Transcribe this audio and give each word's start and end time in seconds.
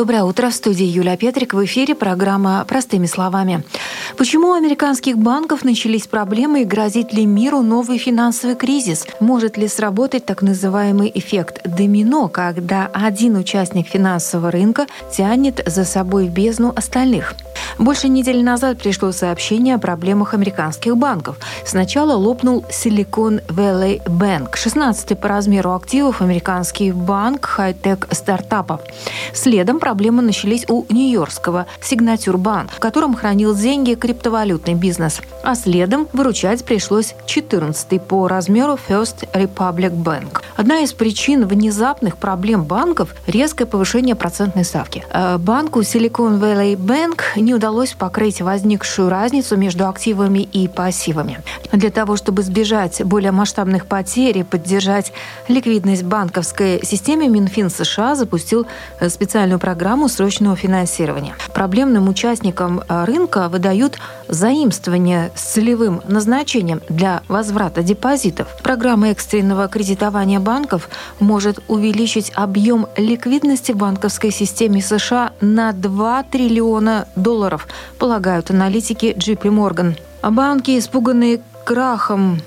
Доброе 0.00 0.22
утро. 0.24 0.48
В 0.48 0.54
студии 0.54 0.86
Юлия 0.86 1.18
Петрик. 1.18 1.52
В 1.52 1.62
эфире 1.66 1.94
программа 1.94 2.64
«Простыми 2.66 3.04
словами». 3.04 3.62
Почему 4.16 4.48
у 4.48 4.52
американских 4.54 5.18
банков 5.18 5.62
начались 5.62 6.06
проблемы 6.06 6.62
и 6.62 6.64
грозит 6.64 7.12
ли 7.12 7.26
миру 7.26 7.60
новый 7.60 7.98
финансовый 7.98 8.56
кризис? 8.56 9.06
Может 9.20 9.58
ли 9.58 9.68
сработать 9.68 10.24
так 10.24 10.40
называемый 10.40 11.12
эффект 11.14 11.60
домино, 11.66 12.28
когда 12.28 12.90
один 12.94 13.36
участник 13.36 13.88
финансового 13.88 14.50
рынка 14.50 14.86
тянет 15.12 15.62
за 15.66 15.84
собой 15.84 16.28
в 16.28 16.32
бездну 16.32 16.72
остальных? 16.74 17.34
Больше 17.78 18.08
недели 18.08 18.42
назад 18.42 18.78
пришло 18.78 19.12
сообщение 19.12 19.74
о 19.74 19.78
проблемах 19.78 20.34
американских 20.34 20.96
банков. 20.96 21.38
Сначала 21.64 22.14
лопнул 22.14 22.64
Silicon 22.70 23.42
Valley 23.46 24.02
Bank, 24.04 24.52
16-й 24.54 25.16
по 25.16 25.28
размеру 25.28 25.74
активов 25.74 26.20
американский 26.20 26.92
банк 26.92 27.46
хай-тек 27.46 28.08
стартапов. 28.10 28.80
Следом 29.32 29.78
проблемы 29.90 30.22
начались 30.22 30.64
у 30.68 30.84
нью-йоркского 30.88 31.66
Bank, 31.80 32.70
в 32.76 32.78
котором 32.78 33.16
хранил 33.16 33.56
деньги 33.56 33.94
криптовалютный 33.94 34.74
бизнес. 34.74 35.20
А 35.42 35.56
следом 35.56 36.06
выручать 36.12 36.64
пришлось 36.64 37.16
14-й 37.26 37.98
по 37.98 38.28
размеру 38.28 38.78
First 38.88 39.28
Republic 39.32 39.90
Bank. 39.90 40.42
Одна 40.54 40.80
из 40.80 40.92
причин 40.92 41.44
внезапных 41.44 42.18
проблем 42.18 42.62
банков– 42.62 43.16
резкое 43.26 43.66
повышение 43.66 44.14
процентной 44.14 44.64
ставки. 44.64 45.04
Э, 45.10 45.38
банку 45.38 45.80
Silicon 45.80 46.38
Valley 46.38 46.76
Bank 46.76 47.22
не 47.34 47.52
удалось 47.52 47.94
покрыть 47.94 48.40
возникшую 48.40 49.08
разницу 49.08 49.56
между 49.56 49.88
активами 49.88 50.38
и 50.38 50.68
пассивами. 50.68 51.40
Для 51.72 51.90
того, 51.90 52.14
чтобы 52.14 52.42
избежать 52.42 53.02
более 53.04 53.32
масштабных 53.32 53.86
потерь 53.86 54.38
и 54.38 54.42
поддержать 54.44 55.12
ликвидность 55.48 56.04
банковской 56.04 56.80
системы, 56.84 57.26
Минфин 57.26 57.70
США 57.70 58.14
запустил 58.14 58.66
э, 59.00 59.08
специальную 59.08 59.58
программу 59.58 59.79
срочного 60.08 60.56
финансирования. 60.56 61.34
Проблемным 61.54 62.08
участникам 62.08 62.80
э, 62.80 63.04
рынка 63.04 63.48
выдают 63.48 63.98
заимствование 64.28 65.30
с 65.34 65.40
целевым 65.40 66.02
назначением 66.06 66.80
для 66.88 67.22
возврата 67.28 67.82
депозитов. 67.82 68.48
Программа 68.62 69.08
экстренного 69.08 69.68
кредитования 69.68 70.38
банков 70.38 70.88
может 71.18 71.60
увеличить 71.68 72.30
объем 72.34 72.86
ликвидности 72.96 73.72
в 73.72 73.76
банковской 73.76 74.30
системе 74.30 74.82
США 74.82 75.32
на 75.40 75.72
2 75.72 76.22
триллиона 76.24 77.06
долларов, 77.16 77.66
полагают 77.98 78.50
аналитики 78.50 79.06
JP 79.06 79.42
Morgan. 79.42 79.98
Банки, 80.22 80.78
испуганные 80.78 81.40
крахом 81.64 82.40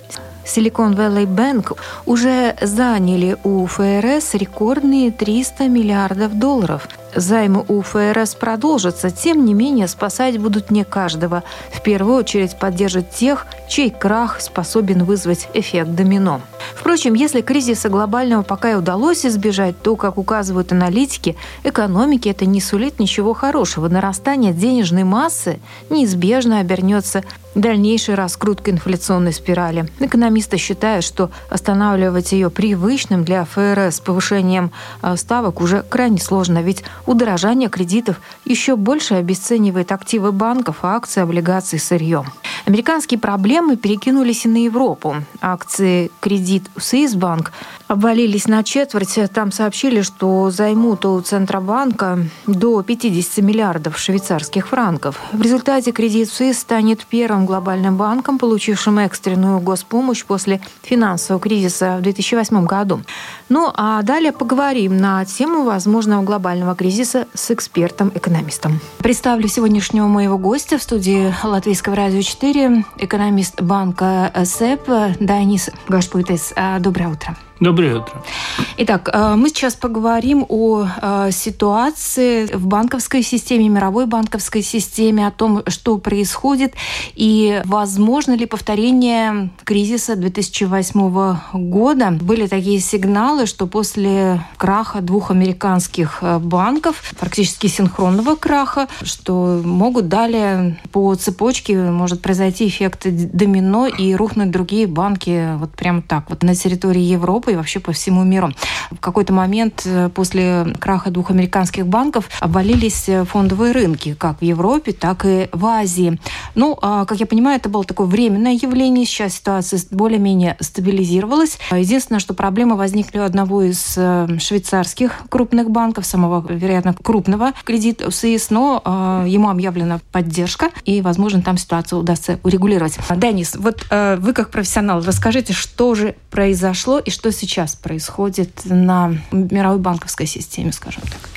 Silicon 0.46 0.96
Valley 0.96 1.26
Bank 1.26 1.78
уже 2.06 2.56
заняли 2.62 3.38
у 3.44 3.66
ФРС 3.66 4.34
рекордные 4.34 5.12
300 5.12 5.68
миллиардов 5.68 6.38
долларов. 6.38 6.88
Займы 7.16 7.64
у 7.68 7.82
ФРС 7.82 8.36
продолжатся, 8.36 9.12
тем 9.12 9.46
не 9.46 9.54
менее 9.54 9.88
спасать 9.88 10.40
будут 10.40 10.72
не 10.72 10.84
каждого. 10.84 11.44
В 11.72 11.82
первую 11.82 12.18
очередь 12.18 12.58
поддержат 12.58 13.12
тех, 13.12 13.46
чей 13.70 13.92
крах 13.92 14.42
способен 14.42 15.04
вызвать 15.04 15.48
эффект 15.54 15.92
домино. 15.92 16.42
Впрочем, 16.76 17.14
если 17.14 17.42
кризиса 17.42 17.90
глобального 17.90 18.42
пока 18.42 18.72
и 18.72 18.76
удалось 18.76 19.26
избежать, 19.26 19.82
то, 19.82 19.96
как 19.96 20.18
указывают 20.18 20.72
аналитики, 20.72 21.36
экономике 21.64 22.32
это 22.32 22.46
не 22.46 22.62
сулит 22.62 23.00
ничего 23.00 23.34
хорошего. 23.34 23.88
Нарастание 23.88 24.54
денежной 24.54 25.04
массы 25.04 25.60
неизбежно 25.90 26.60
обернется 26.60 27.24
дальнейшей 27.56 28.16
раскруткой 28.16 28.74
инфляционной 28.74 29.34
спирали. 29.34 29.88
Экономисты 30.00 30.58
считают, 30.58 31.06
что 31.06 31.30
останавливать 31.50 32.32
ее 32.32 32.50
привычным 32.50 33.24
для 33.24 33.46
ФРС 33.46 34.00
повышением 34.00 34.72
э, 35.02 35.16
ставок 35.18 35.62
уже 35.62 35.84
крайне 35.88 36.20
сложно, 36.20 36.62
ведь 36.62 36.84
удорожание 37.06 37.70
кредитов 37.70 38.20
еще 38.46 38.76
больше 38.76 39.16
обесценивает 39.16 39.92
активы 39.92 40.32
банков, 40.32 40.80
акции, 40.84 41.22
облигации, 41.22 41.78
сырье. 41.78 42.26
Американские 42.66 43.20
проблемы 43.20 43.76
перекинулись 43.76 44.46
и 44.46 44.50
на 44.50 44.64
Европу. 44.64 45.18
Акции 45.42 46.12
кредит 46.22 46.64
у 46.78 46.80
Свисбанк 46.80 47.52
обвалились 47.88 48.48
на 48.48 48.64
четверть. 48.64 49.20
Там 49.34 49.52
сообщили, 49.52 50.02
что 50.02 50.50
займут 50.50 51.06
у 51.06 51.20
Центробанка 51.20 52.20
до 52.48 52.82
50 52.82 53.44
миллиардов 53.44 53.98
швейцарских 53.98 54.70
франков. 54.70 55.20
В 55.34 55.42
результате 55.42 55.92
кредит 55.92 56.30
Суис 56.30 56.60
станет 56.60 57.06
первым 57.06 57.46
глобальным 57.46 57.98
банком, 57.98 58.40
получившим 58.40 59.00
экстренную 59.00 59.60
госпомощь 59.60 60.24
после 60.24 60.62
финансового 60.84 61.42
кризиса 61.42 61.98
в 61.98 62.02
2008 62.02 62.66
году. 62.66 63.02
Ну 63.54 63.72
а 63.72 64.02
далее 64.02 64.32
поговорим 64.32 64.98
на 64.98 65.24
тему 65.26 65.64
возможного 65.64 66.24
глобального 66.24 66.74
кризиса 66.74 67.28
с 67.36 67.52
экспертом-экономистом. 67.52 68.80
Представлю 68.98 69.48
сегодняшнего 69.48 70.08
моего 70.08 70.40
гостя 70.40 70.80
в 70.80 70.82
студии 70.82 71.32
Латвийского 71.44 71.96
радио 71.96 72.24
4, 72.24 72.84
экономист 72.98 73.62
банка 73.62 74.34
СЭП 74.44 74.90
Данис 75.20 75.70
Гашпуйтес. 75.88 76.56
Доброе 76.80 77.10
утро. 77.10 77.38
Доброе 77.64 78.00
утро. 78.00 78.22
Итак, 78.76 79.10
э, 79.14 79.36
мы 79.36 79.48
сейчас 79.48 79.76
поговорим 79.76 80.46
о 80.50 80.86
э, 80.86 81.32
ситуации 81.32 82.46
в 82.48 82.68
банковской 82.68 83.24
системе, 83.24 83.70
мировой 83.70 84.06
банковской 84.06 84.62
системе, 84.62 85.28
о 85.28 85.32
том, 85.32 85.64
что 85.68 85.98
происходит 85.98 86.74
и 87.16 87.62
возможно 87.64 88.34
ли 88.34 88.46
повторение 88.46 89.50
кризиса 89.64 90.18
2008 90.18 91.38
года. 91.54 92.12
Были 92.12 92.48
такие 92.48 92.82
сигналы, 92.82 93.46
что 93.46 93.66
после 93.66 94.46
краха 94.58 95.00
двух 95.00 95.32
американских 95.32 96.20
э, 96.22 96.40
банков, 96.40 97.14
практически 97.18 97.68
синхронного 97.68 98.36
краха, 98.36 98.90
что 99.04 99.62
могут 99.64 100.10
далее 100.10 100.78
по 100.92 101.16
цепочке 101.16 101.78
может 101.78 102.22
произойти 102.22 102.68
эффект 102.68 103.08
домино 103.08 103.88
и 103.88 104.16
рухнуть 104.16 104.52
другие 104.52 104.86
банки 104.86 105.56
вот 105.56 105.72
прямо 105.72 106.02
так 106.02 106.30
вот 106.30 106.44
на 106.44 106.56
территории 106.56 107.02
Европы 107.02 107.53
и 107.54 107.56
вообще 107.56 107.80
по 107.80 107.92
всему 107.92 108.24
миру. 108.24 108.52
В 108.92 109.00
какой-то 109.00 109.34
момент 109.34 109.84
э, 109.86 110.10
после 110.10 110.66
краха 110.80 111.10
двух 111.10 111.32
американских 111.32 111.88
банков 111.88 112.30
обвалились 112.40 113.08
э, 113.08 113.24
фондовые 113.24 113.72
рынки, 113.72 114.16
как 114.16 114.40
в 114.40 114.44
Европе, 114.44 114.92
так 114.92 115.26
и 115.26 115.48
в 115.52 115.66
Азии. 115.66 116.20
Ну, 116.56 116.78
а, 116.82 117.06
как 117.06 117.20
я 117.20 117.26
понимаю, 117.26 117.58
это 117.58 117.70
было 117.70 117.84
такое 117.84 118.08
временное 118.08 118.54
явление. 118.54 119.06
Сейчас 119.06 119.36
ситуация 119.36 119.80
более-менее 119.92 120.58
стабилизировалась. 120.60 121.58
Единственное, 121.72 122.20
что 122.20 122.34
проблемы 122.34 122.76
возникли 122.76 123.20
у 123.20 123.24
одного 123.24 123.64
из 123.64 123.94
э, 123.98 124.28
швейцарских 124.40 125.24
крупных 125.30 125.70
банков, 125.70 126.06
самого, 126.06 126.46
вероятно, 126.48 126.94
крупного 126.94 127.54
кредита 127.64 128.12
СИС, 128.12 128.50
но 128.50 129.24
ему 129.26 129.50
объявлена 129.50 130.00
поддержка, 130.12 130.70
и, 130.86 131.02
возможно, 131.02 131.42
там 131.42 131.58
ситуацию 131.58 132.00
удастся 132.00 132.40
урегулировать. 132.44 132.98
Денис, 133.16 133.56
вот 133.56 133.86
вы 133.90 134.34
как 134.34 134.50
профессионал, 134.50 135.02
расскажите, 135.02 135.54
что 135.54 135.96
же 135.96 136.16
произошло 136.30 137.00
и 137.00 137.10
что 137.10 137.32
сейчас 137.32 137.43
происходит 137.76 138.62
на 138.66 139.16
мировой 139.32 139.80
банковской 139.80 140.26
системе, 140.26 140.72
скажем 140.72 141.04
так? 141.04 141.30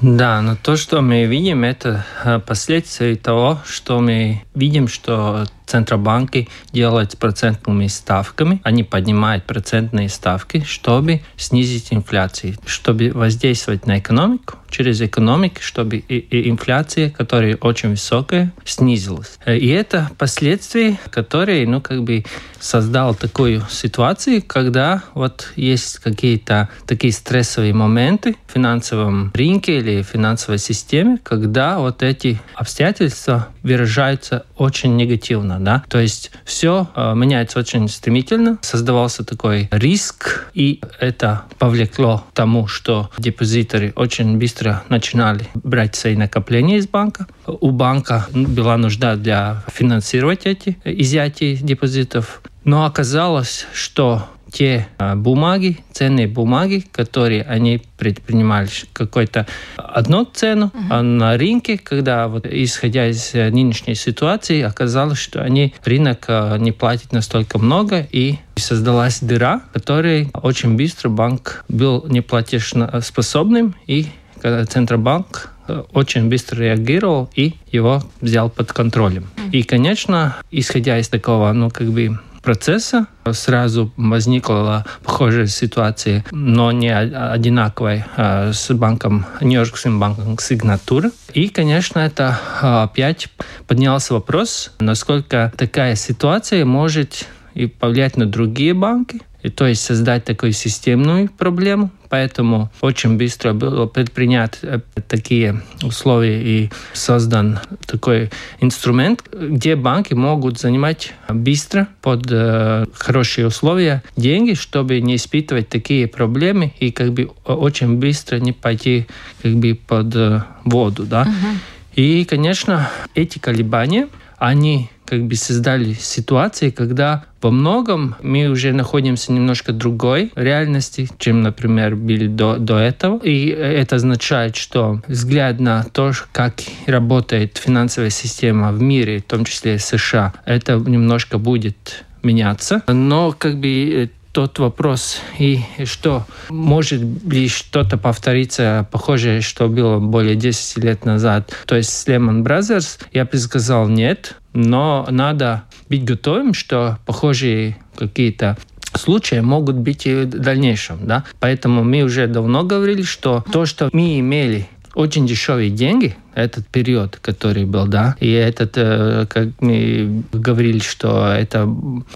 Да, 0.00 0.40
но 0.40 0.56
то, 0.56 0.76
что 0.76 1.02
мы 1.02 1.24
видим, 1.24 1.62
это 1.62 2.06
э, 2.24 2.38
последствия 2.38 3.16
того, 3.16 3.58
что 3.66 4.00
мы 4.00 4.42
видим, 4.54 4.88
что 4.88 5.46
Центробанки 5.70 6.48
делают 6.72 7.12
с 7.12 7.16
процентными 7.16 7.86
ставками. 7.86 8.60
Они 8.64 8.82
поднимают 8.82 9.44
процентные 9.44 10.08
ставки, 10.08 10.64
чтобы 10.66 11.20
снизить 11.36 11.92
инфляцию, 11.92 12.56
чтобы 12.66 13.12
воздействовать 13.14 13.86
на 13.86 14.00
экономику, 14.00 14.56
через 14.68 15.00
экономику, 15.00 15.60
чтобы 15.60 15.98
и, 15.98 16.18
и 16.18 16.50
инфляция, 16.50 17.10
которая 17.10 17.56
очень 17.56 17.90
высокая, 17.90 18.52
снизилась. 18.64 19.38
И 19.46 19.68
это 19.68 20.10
последствия, 20.18 20.98
которые, 21.10 21.68
ну, 21.68 21.80
как 21.80 22.02
бы 22.02 22.24
создал 22.58 23.14
такую 23.14 23.62
ситуацию, 23.70 24.42
когда 24.46 25.04
вот 25.14 25.52
есть 25.54 25.98
какие-то 25.98 26.68
такие 26.86 27.12
стрессовые 27.12 27.72
моменты 27.72 28.36
в 28.48 28.52
финансовом 28.52 29.30
рынке 29.34 29.78
или 29.78 30.02
финансовой 30.02 30.58
системе, 30.58 31.18
когда 31.22 31.78
вот 31.78 32.02
эти 32.02 32.40
обстоятельства 32.54 33.48
выражаются 33.62 34.46
очень 34.56 34.96
негативно 34.96 35.58
да, 35.64 35.84
то 35.88 35.98
есть 35.98 36.30
все 36.44 36.88
э, 36.94 37.14
меняется 37.14 37.58
очень 37.58 37.88
стремительно, 37.88 38.58
создавался 38.62 39.24
такой 39.24 39.68
риск, 39.70 40.46
и 40.54 40.80
это 40.98 41.42
повлекло 41.58 42.24
к 42.30 42.34
тому, 42.34 42.66
что 42.66 43.10
депозиторы 43.18 43.92
очень 43.96 44.38
быстро 44.38 44.82
начинали 44.88 45.46
брать 45.54 45.94
свои 45.94 46.16
накопления 46.16 46.78
из 46.78 46.86
банка. 46.86 47.26
У 47.46 47.70
банка 47.70 48.26
была 48.32 48.76
нужда 48.76 49.16
для 49.16 49.62
финансировать 49.72 50.46
эти 50.46 50.78
изъятия 50.84 51.56
депозитов, 51.56 52.42
Но 52.64 52.84
оказалось, 52.84 53.66
что 53.72 54.28
те 54.50 54.88
а, 54.98 55.16
бумаги, 55.16 55.78
ценные 55.92 56.26
бумаги, 56.26 56.84
которые 56.92 57.42
они 57.42 57.82
предпринимали 57.96 58.68
какой-то 58.92 59.46
одну 59.76 60.24
цену, 60.24 60.72
uh-huh. 60.74 60.86
а 60.90 61.02
на 61.02 61.36
рынке, 61.36 61.78
когда 61.78 62.28
вот 62.28 62.46
исходя 62.46 63.08
из 63.08 63.34
э, 63.34 63.50
нынешней 63.50 63.94
ситуации, 63.94 64.62
оказалось, 64.62 65.18
что 65.18 65.42
они 65.42 65.74
рынок 65.84 66.24
а, 66.28 66.56
не 66.56 66.72
платит 66.72 67.12
настолько 67.12 67.58
много 67.58 68.06
и 68.10 68.36
создалась 68.56 69.20
дыра, 69.20 69.62
которой 69.72 70.30
очень 70.34 70.76
быстро 70.76 71.08
банк 71.08 71.64
был 71.68 72.04
неплатежоспособным 72.08 73.74
и 73.86 74.06
Центробанк 74.42 75.52
э, 75.68 75.82
очень 75.92 76.28
быстро 76.28 76.62
реагировал 76.62 77.30
и 77.34 77.54
его 77.70 78.02
взял 78.20 78.48
под 78.50 78.72
контролем. 78.72 79.28
Mm. 79.36 79.50
И, 79.52 79.62
конечно, 79.62 80.36
исходя 80.50 80.98
из 80.98 81.08
такого, 81.08 81.52
ну, 81.52 81.70
как 81.70 81.88
бы 81.88 82.18
процесса 82.42 83.06
сразу 83.32 83.92
возникла 83.96 84.84
похожая 85.02 85.46
ситуация, 85.46 86.24
но 86.30 86.72
не 86.72 86.94
одинаковая 86.94 88.06
с 88.52 88.70
банком, 88.70 89.26
Нью-Йоркским 89.40 90.00
банком 90.00 90.38
Сигнатура. 90.38 91.10
И, 91.32 91.48
конечно, 91.48 91.98
это 91.98 92.38
а, 92.60 92.84
опять 92.84 93.28
поднялся 93.66 94.14
вопрос, 94.14 94.72
насколько 94.80 95.52
такая 95.56 95.94
ситуация 95.94 96.64
может 96.64 97.26
и 97.54 97.66
повлиять 97.66 98.16
на 98.16 98.26
другие 98.26 98.74
банки, 98.74 99.20
и 99.42 99.48
то 99.48 99.66
есть 99.66 99.82
создать 99.82 100.24
такую 100.24 100.52
системную 100.52 101.28
проблему. 101.28 101.90
Поэтому 102.10 102.70
очень 102.80 103.16
быстро 103.16 103.52
было 103.52 103.86
предпринят 103.86 104.58
э, 104.62 104.80
такие 105.08 105.62
условия 105.82 106.42
и 106.42 106.70
создан 106.92 107.60
такой 107.86 108.30
инструмент, 108.60 109.22
где 109.32 109.76
банки 109.76 110.12
могут 110.14 110.58
занимать 110.58 111.14
быстро 111.28 111.86
под 112.02 112.26
э, 112.28 112.86
хорошие 112.92 113.46
условия 113.46 114.02
деньги, 114.16 114.54
чтобы 114.54 115.00
не 115.00 115.14
испытывать 115.16 115.68
такие 115.68 116.08
проблемы 116.08 116.72
и 116.80 116.90
как 116.90 117.12
бы 117.12 117.30
очень 117.44 117.98
быстро 117.98 118.36
не 118.36 118.52
пойти 118.52 119.06
как 119.42 119.54
бы 119.54 119.78
под 119.86 120.14
э, 120.16 120.42
воду, 120.64 121.04
да. 121.04 121.22
Uh-huh. 121.22 121.56
И, 121.94 122.24
конечно, 122.24 122.90
эти 123.14 123.38
колебания, 123.38 124.08
они 124.38 124.90
как 125.10 125.24
бы 125.24 125.34
создали 125.34 125.92
ситуации, 125.92 126.70
когда 126.70 127.24
во 127.42 127.50
многом 127.50 128.14
мы 128.22 128.46
уже 128.46 128.72
находимся 128.72 129.32
немножко 129.32 129.72
другой 129.72 130.30
реальности, 130.36 131.08
чем, 131.18 131.42
например, 131.42 131.96
были 131.96 132.28
до, 132.28 132.58
до 132.58 132.78
этого. 132.78 133.18
И 133.18 133.48
это 133.48 133.96
означает, 133.96 134.54
что 134.54 135.02
взгляд 135.08 135.58
на 135.58 135.82
то, 135.82 136.12
как 136.30 136.54
работает 136.86 137.58
финансовая 137.58 138.10
система 138.10 138.70
в 138.70 138.80
мире, 138.80 139.18
в 139.18 139.24
том 139.24 139.44
числе 139.44 139.80
США, 139.80 140.32
это 140.44 140.74
немножко 140.76 141.38
будет 141.38 142.04
меняться. 142.22 142.82
Но 142.86 143.32
как 143.32 143.58
бы 143.58 144.10
тот 144.32 144.58
вопрос, 144.58 145.18
и 145.38 145.60
что 145.84 146.24
может 146.48 147.00
ли 147.00 147.48
что-то 147.48 147.98
повториться 147.98 148.88
похожее, 148.90 149.40
что 149.40 149.68
было 149.68 149.98
более 149.98 150.36
10 150.36 150.84
лет 150.84 151.04
назад, 151.04 151.52
то 151.66 151.76
есть 151.76 151.90
с 151.90 152.06
Lehman 152.06 152.42
Brothers, 152.42 153.00
я 153.12 153.24
бы 153.24 153.36
сказал 153.38 153.88
нет, 153.88 154.36
но 154.52 155.06
надо 155.10 155.64
быть 155.88 156.04
готовым, 156.04 156.54
что 156.54 156.98
похожие 157.06 157.76
какие-то 157.96 158.56
случаи 158.94 159.40
могут 159.40 159.76
быть 159.76 160.06
и 160.06 160.14
в 160.14 160.26
дальнейшем. 160.26 161.06
Да? 161.06 161.24
Поэтому 161.38 161.84
мы 161.84 162.02
уже 162.02 162.26
давно 162.26 162.64
говорили, 162.64 163.02
что 163.02 163.44
то, 163.52 163.66
что 163.66 163.88
мы 163.92 164.18
имели 164.18 164.68
очень 165.00 165.26
дешевые 165.26 165.70
деньги, 165.70 166.14
этот 166.34 166.66
период, 166.66 167.16
который 167.16 167.64
был, 167.64 167.86
да, 167.86 168.16
и 168.20 168.30
этот, 168.30 168.72
э, 168.76 169.26
как 169.28 169.48
мы 169.60 170.22
говорили, 170.32 170.78
что 170.78 171.32
это 171.32 171.68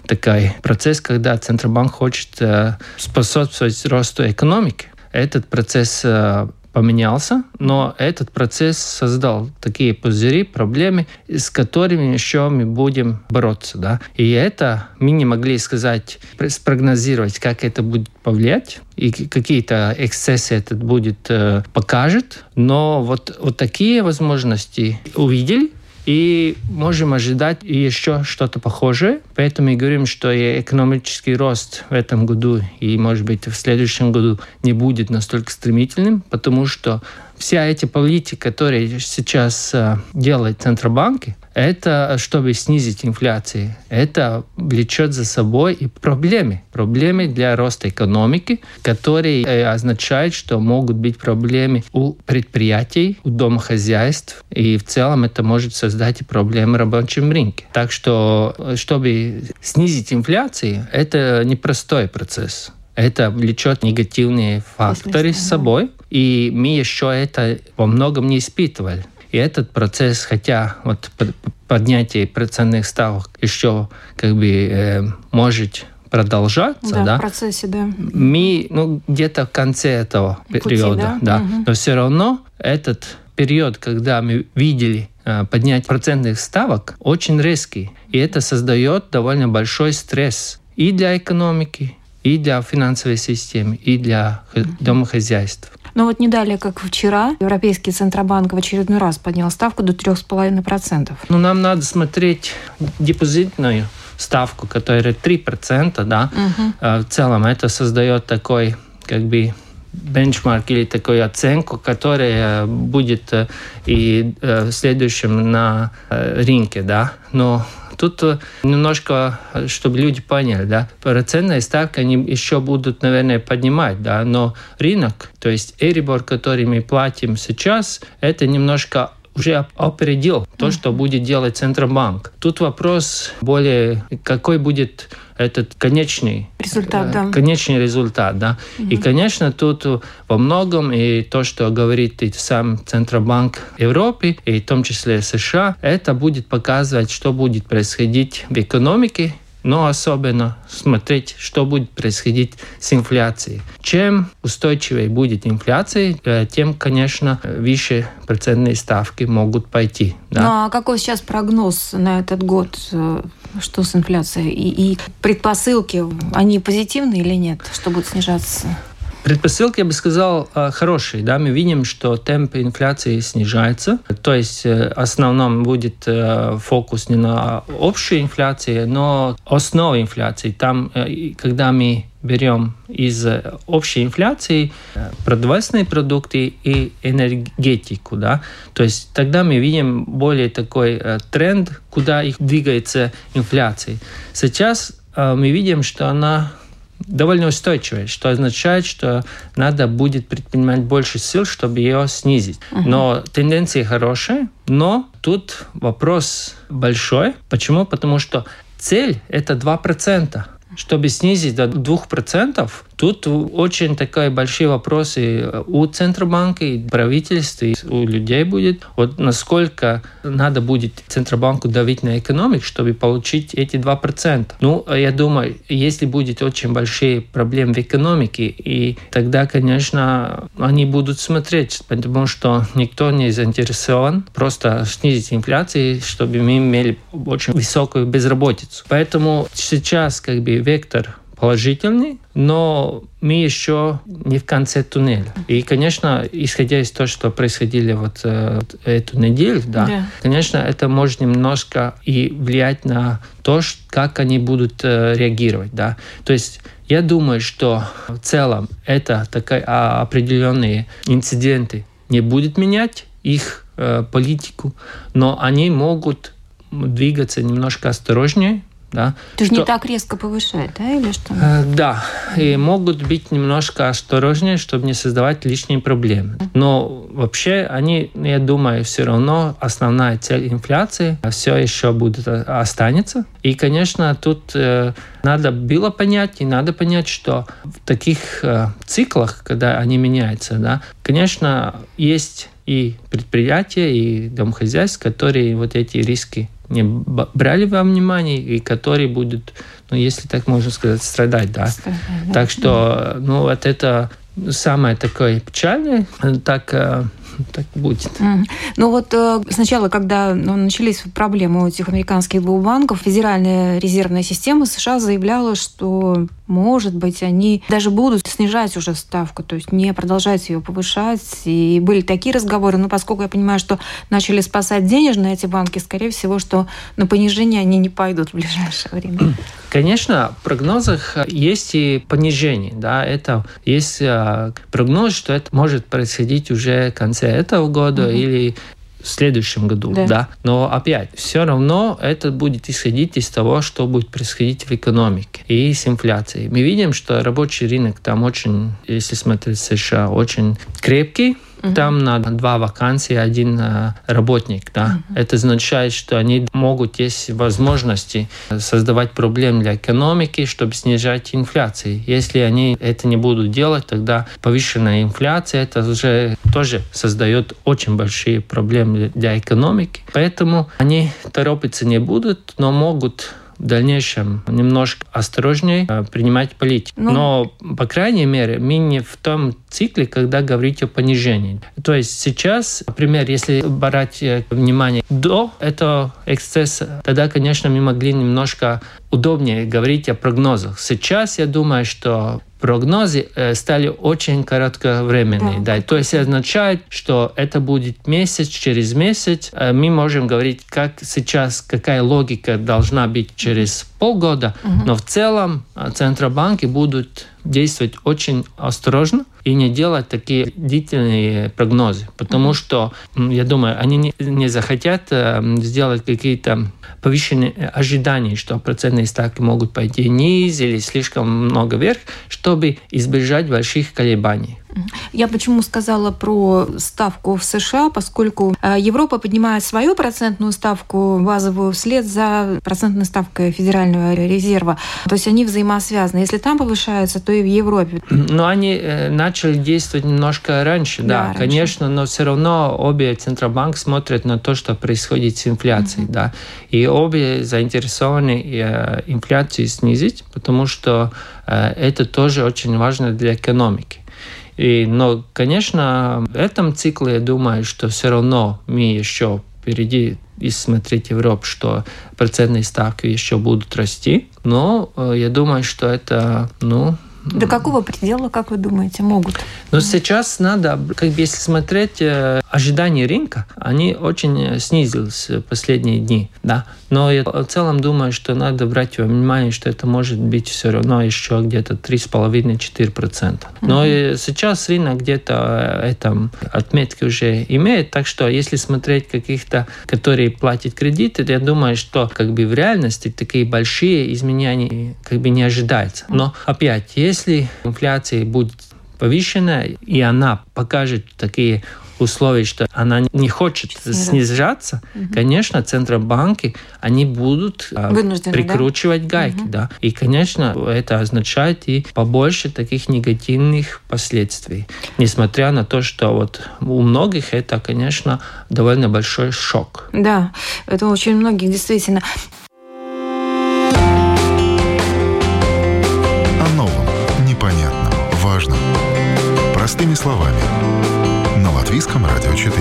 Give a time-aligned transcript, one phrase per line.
[0.05, 4.87] такой процесс, когда Центробанк хочет э, способствовать росту экономики.
[5.11, 12.65] Этот процесс э, поменялся, но этот процесс создал такие пузыри, проблемы, с которыми еще мы
[12.65, 13.77] будем бороться.
[13.77, 14.01] Да?
[14.17, 16.19] И это мы не могли сказать,
[16.49, 22.43] спрогнозировать, как это будет повлиять, и какие-то эксцессы этот будет э, покажет.
[22.55, 25.71] Но вот, вот такие возможности увидели,
[26.05, 29.19] и можем ожидать еще что-то похожее.
[29.35, 34.11] Поэтому мы говорим, что и экономический рост в этом году и, может быть, в следующем
[34.11, 37.01] году не будет настолько стремительным, потому что
[37.37, 43.75] вся эти политики, которые сейчас э, делают центробанки, это чтобы снизить инфляцию.
[43.89, 46.63] Это влечет за собой и проблемы.
[46.71, 54.43] Проблемы для роста экономики, которые э, означают, что могут быть проблемы у предприятий, у домохозяйств.
[54.49, 57.65] И в целом это может создать и проблемы в рабочем рынке.
[57.71, 65.91] Так что, э, чтобы снизить инфляцию, это непростой процесс это влечет негативные факторы с собой,
[66.15, 69.05] и мы еще это во многом не испытывали.
[69.33, 71.11] И этот процесс, хотя вот
[71.67, 77.89] поднятие процентных ставок еще как бы э, может продолжаться, да, да, в процессе, да.
[77.97, 81.43] Мы, ну, где-то в конце этого Пути, периода, да, да.
[81.43, 81.63] Угу.
[81.67, 85.09] но все равно этот период, когда мы видели
[85.51, 92.39] поднятие процентных ставок, очень резкий, и это создает довольно большой стресс и для экономики, и
[92.39, 94.41] для финансовой системы, и для
[94.79, 95.71] домохозяйств.
[95.93, 101.13] Но вот не далее, как вчера, Европейский Центробанк в очередной раз поднял ставку до 3,5%.
[101.29, 102.53] Ну, нам надо смотреть
[102.99, 103.85] депозитную
[104.17, 106.31] ставку, которая 3%, да.
[106.33, 106.73] Угу.
[106.81, 109.53] В целом это создает такой, как бы,
[109.93, 113.47] бенчмарк или такую оценку, которая будет э,
[113.85, 117.13] и э, в следующем на рынке, да.
[117.31, 117.65] Но
[117.97, 124.01] Тут э, немножко, э, чтобы люди поняли, да, процентные ставки они еще будут, наверное, поднимать,
[124.01, 130.71] да, но рынок, то есть Эрибор, который мы платим сейчас, это немножко уже опередил то,
[130.71, 132.33] что будет делать Центробанк.
[132.39, 137.29] Тут вопрос более, какой будет этот конечный результат, да.
[137.29, 138.57] конечный результат, да.
[138.79, 138.87] Угу.
[138.87, 139.85] И, конечно, тут
[140.27, 145.75] во многом и то, что говорит и сам Центробанк Европы, и в том числе США,
[145.81, 149.35] это будет показывать, что будет происходить в экономике
[149.65, 153.61] но особенно смотреть, что будет происходить с инфляцией.
[153.81, 160.15] Чем устойчивее будет инфляция, э, тем, конечно, выше процентные ставки могут пойти.
[160.29, 160.41] Да?
[160.43, 162.77] Ну а какой сейчас прогноз на этот год?
[162.91, 163.23] Э,
[163.59, 164.51] что с инфляцией?
[164.51, 168.67] И, и предпосылки, они позитивные или нет, что будет снижаться?
[169.25, 171.23] Предпосылки, я бы сказал, э, хорошие.
[171.23, 171.39] Да?
[171.39, 173.97] Мы видим, что темп инфляции снижается.
[174.21, 176.07] То есть в основном будет
[176.59, 180.51] фокус не на общей инфляции, но основе инфляции.
[180.51, 180.91] Там,
[181.37, 183.25] когда мы берем из
[183.65, 184.71] общей инфляции
[185.25, 191.01] продовольственные продукты и энергетику, да, то есть тогда мы видим более такой
[191.31, 193.97] тренд, куда их двигается инфляция.
[194.33, 196.51] Сейчас мы видим, что она
[196.99, 199.23] довольно устойчивая, что означает, что
[199.55, 202.59] надо будет предпринимать больше сил, чтобы ее снизить.
[202.71, 202.83] Uh-huh.
[202.85, 207.33] Но тенденция хорошая, но тут вопрос большой.
[207.49, 207.85] Почему?
[207.85, 208.45] Потому что
[208.77, 210.45] цель это 2%.
[210.75, 218.07] Чтобы снизить до 2%, Тут очень такие большие вопросы у Центробанка, и правительства, и у
[218.07, 218.87] людей будет.
[218.95, 224.53] Вот насколько надо будет Центробанку давить на экономику, чтобы получить эти 2%.
[224.61, 231.19] Ну, я думаю, если будет очень большие проблемы в экономике, и тогда, конечно, они будут
[231.19, 238.85] смотреть, потому что никто не заинтересован просто снизить инфляцию, чтобы мы имели очень высокую безработицу.
[238.87, 245.33] Поэтому сейчас как бы вектор положительный, но мы еще не в конце туннеля.
[245.47, 250.87] И, конечно, исходя из того, что происходили вот э, эту неделю, да, да, конечно, это
[250.87, 255.97] может немножко и влиять на то, как они будут э, реагировать, да.
[256.23, 263.05] То есть я думаю, что в целом это такие а, определенные инциденты не будет менять
[263.23, 264.73] их э, политику,
[265.13, 266.33] но они могут
[266.71, 268.61] двигаться немножко осторожнее,
[268.95, 269.61] да, То есть что...
[269.61, 271.33] не так резко повышать, да, или что?
[271.33, 272.03] Э, да,
[272.37, 276.37] и могут быть немножко осторожнее, чтобы не создавать лишние проблемы.
[276.53, 283.25] Но вообще они, я думаю, все равно основная цель инфляции все еще будет э, останется.
[283.43, 289.43] И, конечно, тут э, надо было понять, и надо понять, что в таких э, циклах,
[289.43, 296.83] когда они меняются, да, конечно, есть и предприятия, и домохозяйства, которые вот эти риски не
[296.83, 299.53] брали во внимание и которые будут,
[299.89, 301.67] ну, если так можно сказать, страдать, да.
[301.67, 302.33] Страдать, да.
[302.33, 304.09] Так что, ну, вот это
[304.49, 306.05] самое такое печальное,
[306.43, 307.03] так э,
[307.51, 308.11] так будет.
[308.77, 314.65] Ну вот э, сначала, когда ну, начались проблемы у этих американских банков, Федеральная резервная система
[314.65, 320.49] США заявляла, что, может быть, они даже будут снижать уже ставку, то есть не продолжать
[320.49, 321.41] ее повышать.
[321.45, 326.11] И были такие разговоры, но поскольку я понимаю, что начали спасать денежные эти банки, скорее
[326.11, 329.35] всего, что на понижение они не пойдут в ближайшее время.
[329.69, 332.73] Конечно, в прогнозах есть и понижение.
[332.75, 338.11] Да, это есть э, прогноз, что это может происходить уже в конце этого года угу.
[338.11, 338.55] или
[339.05, 340.07] в следующем году, да.
[340.07, 340.27] да.
[340.43, 345.71] Но опять, все равно это будет исходить из того, что будет происходить в экономике и
[345.73, 346.49] с инфляцией.
[346.49, 351.73] Мы видим, что рабочий рынок там очень, если смотреть США, очень крепкий, Угу.
[351.73, 354.71] Там на два вакансии один э, работник.
[354.73, 354.99] Да?
[355.09, 355.19] Угу.
[355.19, 362.01] Это означает, что они могут, есть возможности создавать проблемы для экономики, чтобы снижать инфляцию.
[362.05, 368.41] Если они это не будут делать, тогда повышенная инфляция, это уже тоже создает очень большие
[368.41, 370.01] проблемы для экономики.
[370.13, 377.01] Поэтому они торопиться не будут, но могут в дальнейшем немножко осторожнее э, принимать политику.
[377.01, 377.11] Ну...
[377.11, 381.61] Но, по крайней мере, мы не в том цикле, когда говорить о понижении.
[381.83, 388.13] То есть сейчас, например, если брать э, внимание до этого эксцесса, тогда, конечно, мы могли
[388.13, 388.81] немножко
[389.11, 390.79] удобнее говорить о прогнозах.
[390.79, 395.59] Сейчас я думаю, что прогнозы э, стали очень кратковременные.
[395.59, 395.75] Да.
[395.75, 395.81] Да.
[395.83, 401.61] То есть означает, что это будет месяц, через месяц э, мы можем говорить, как сейчас,
[401.61, 404.73] какая логика должна быть через полгода, угу.
[404.83, 412.07] но в целом э, центробанки будут действовать очень осторожно и не делать такие длительные прогнозы,
[412.17, 412.53] потому mm-hmm.
[412.53, 416.67] что, я думаю, они не, не захотят э, сделать какие-то
[417.01, 423.93] повышенные ожидания, что процентные ставки могут пойти вниз или слишком много вверх, чтобы избежать больших
[423.93, 424.57] колебаний.
[425.13, 431.71] Я почему сказала про ставку в США, поскольку э, Европа поднимает свою процентную ставку базовую
[431.71, 434.77] вслед за процентной ставкой Федерального резерва.
[435.07, 436.19] То есть они взаимосвязаны.
[436.19, 438.01] Если там повышается, то и в Европе.
[438.09, 441.39] Но они э, начали действовать немножко раньше, да, да раньше.
[441.39, 446.13] конечно, но все равно обе Центробанк смотрят на то, что происходит с инфляцией, угу.
[446.13, 446.33] да,
[446.69, 451.11] и обе заинтересованы э, инфляцию снизить, потому что
[451.45, 453.99] это тоже очень важно для экономики.
[454.57, 460.49] И, но, конечно, в этом цикле я думаю, что все равно мы еще впереди и
[460.49, 461.83] смотреть Европу, что
[462.17, 464.27] процентные ставки еще будут расти.
[464.43, 466.95] Но э, я думаю, что это, ну,
[467.25, 469.39] До какого предела, как вы думаете, могут?
[469.71, 475.99] Но сейчас надо, как бы если смотреть э, ожидания рынка, они очень снизились в последние
[475.99, 476.65] дни, да.
[476.89, 480.71] Но я в целом думаю, что надо брать во внимание, что это может быть все
[480.71, 483.45] равно еще где-то 3,5-4%.
[483.61, 484.17] Но угу.
[484.17, 490.73] сейчас рынок где-то э, это отметки уже имеет, так что если смотреть каких-то, которые платят
[490.73, 496.05] кредиты, я думаю, что как бы в реальности такие большие изменения как бы не ожидается.
[496.09, 498.53] Но опять, если инфляция будет
[498.99, 501.63] повышенная, и она покажет такие
[501.99, 505.13] условий, что она не хочет снижаться, снижаться угу.
[505.13, 509.19] конечно, центробанки, они будут а, Вынуждены, прикручивать да?
[509.19, 509.41] гайки.
[509.41, 509.49] Угу.
[509.49, 509.69] Да.
[509.81, 514.67] И, конечно, это означает и побольше таких негативных последствий.
[514.97, 519.89] Несмотря на то, что вот у многих это, конечно, довольно большой шок.
[519.93, 520.33] Да,
[520.67, 522.01] это очень многих действительно.
[526.41, 526.85] О новом,
[527.25, 528.57] непонятном, важном.
[529.53, 530.74] Простыми словами
[531.75, 532.55] Латвийском радио 4.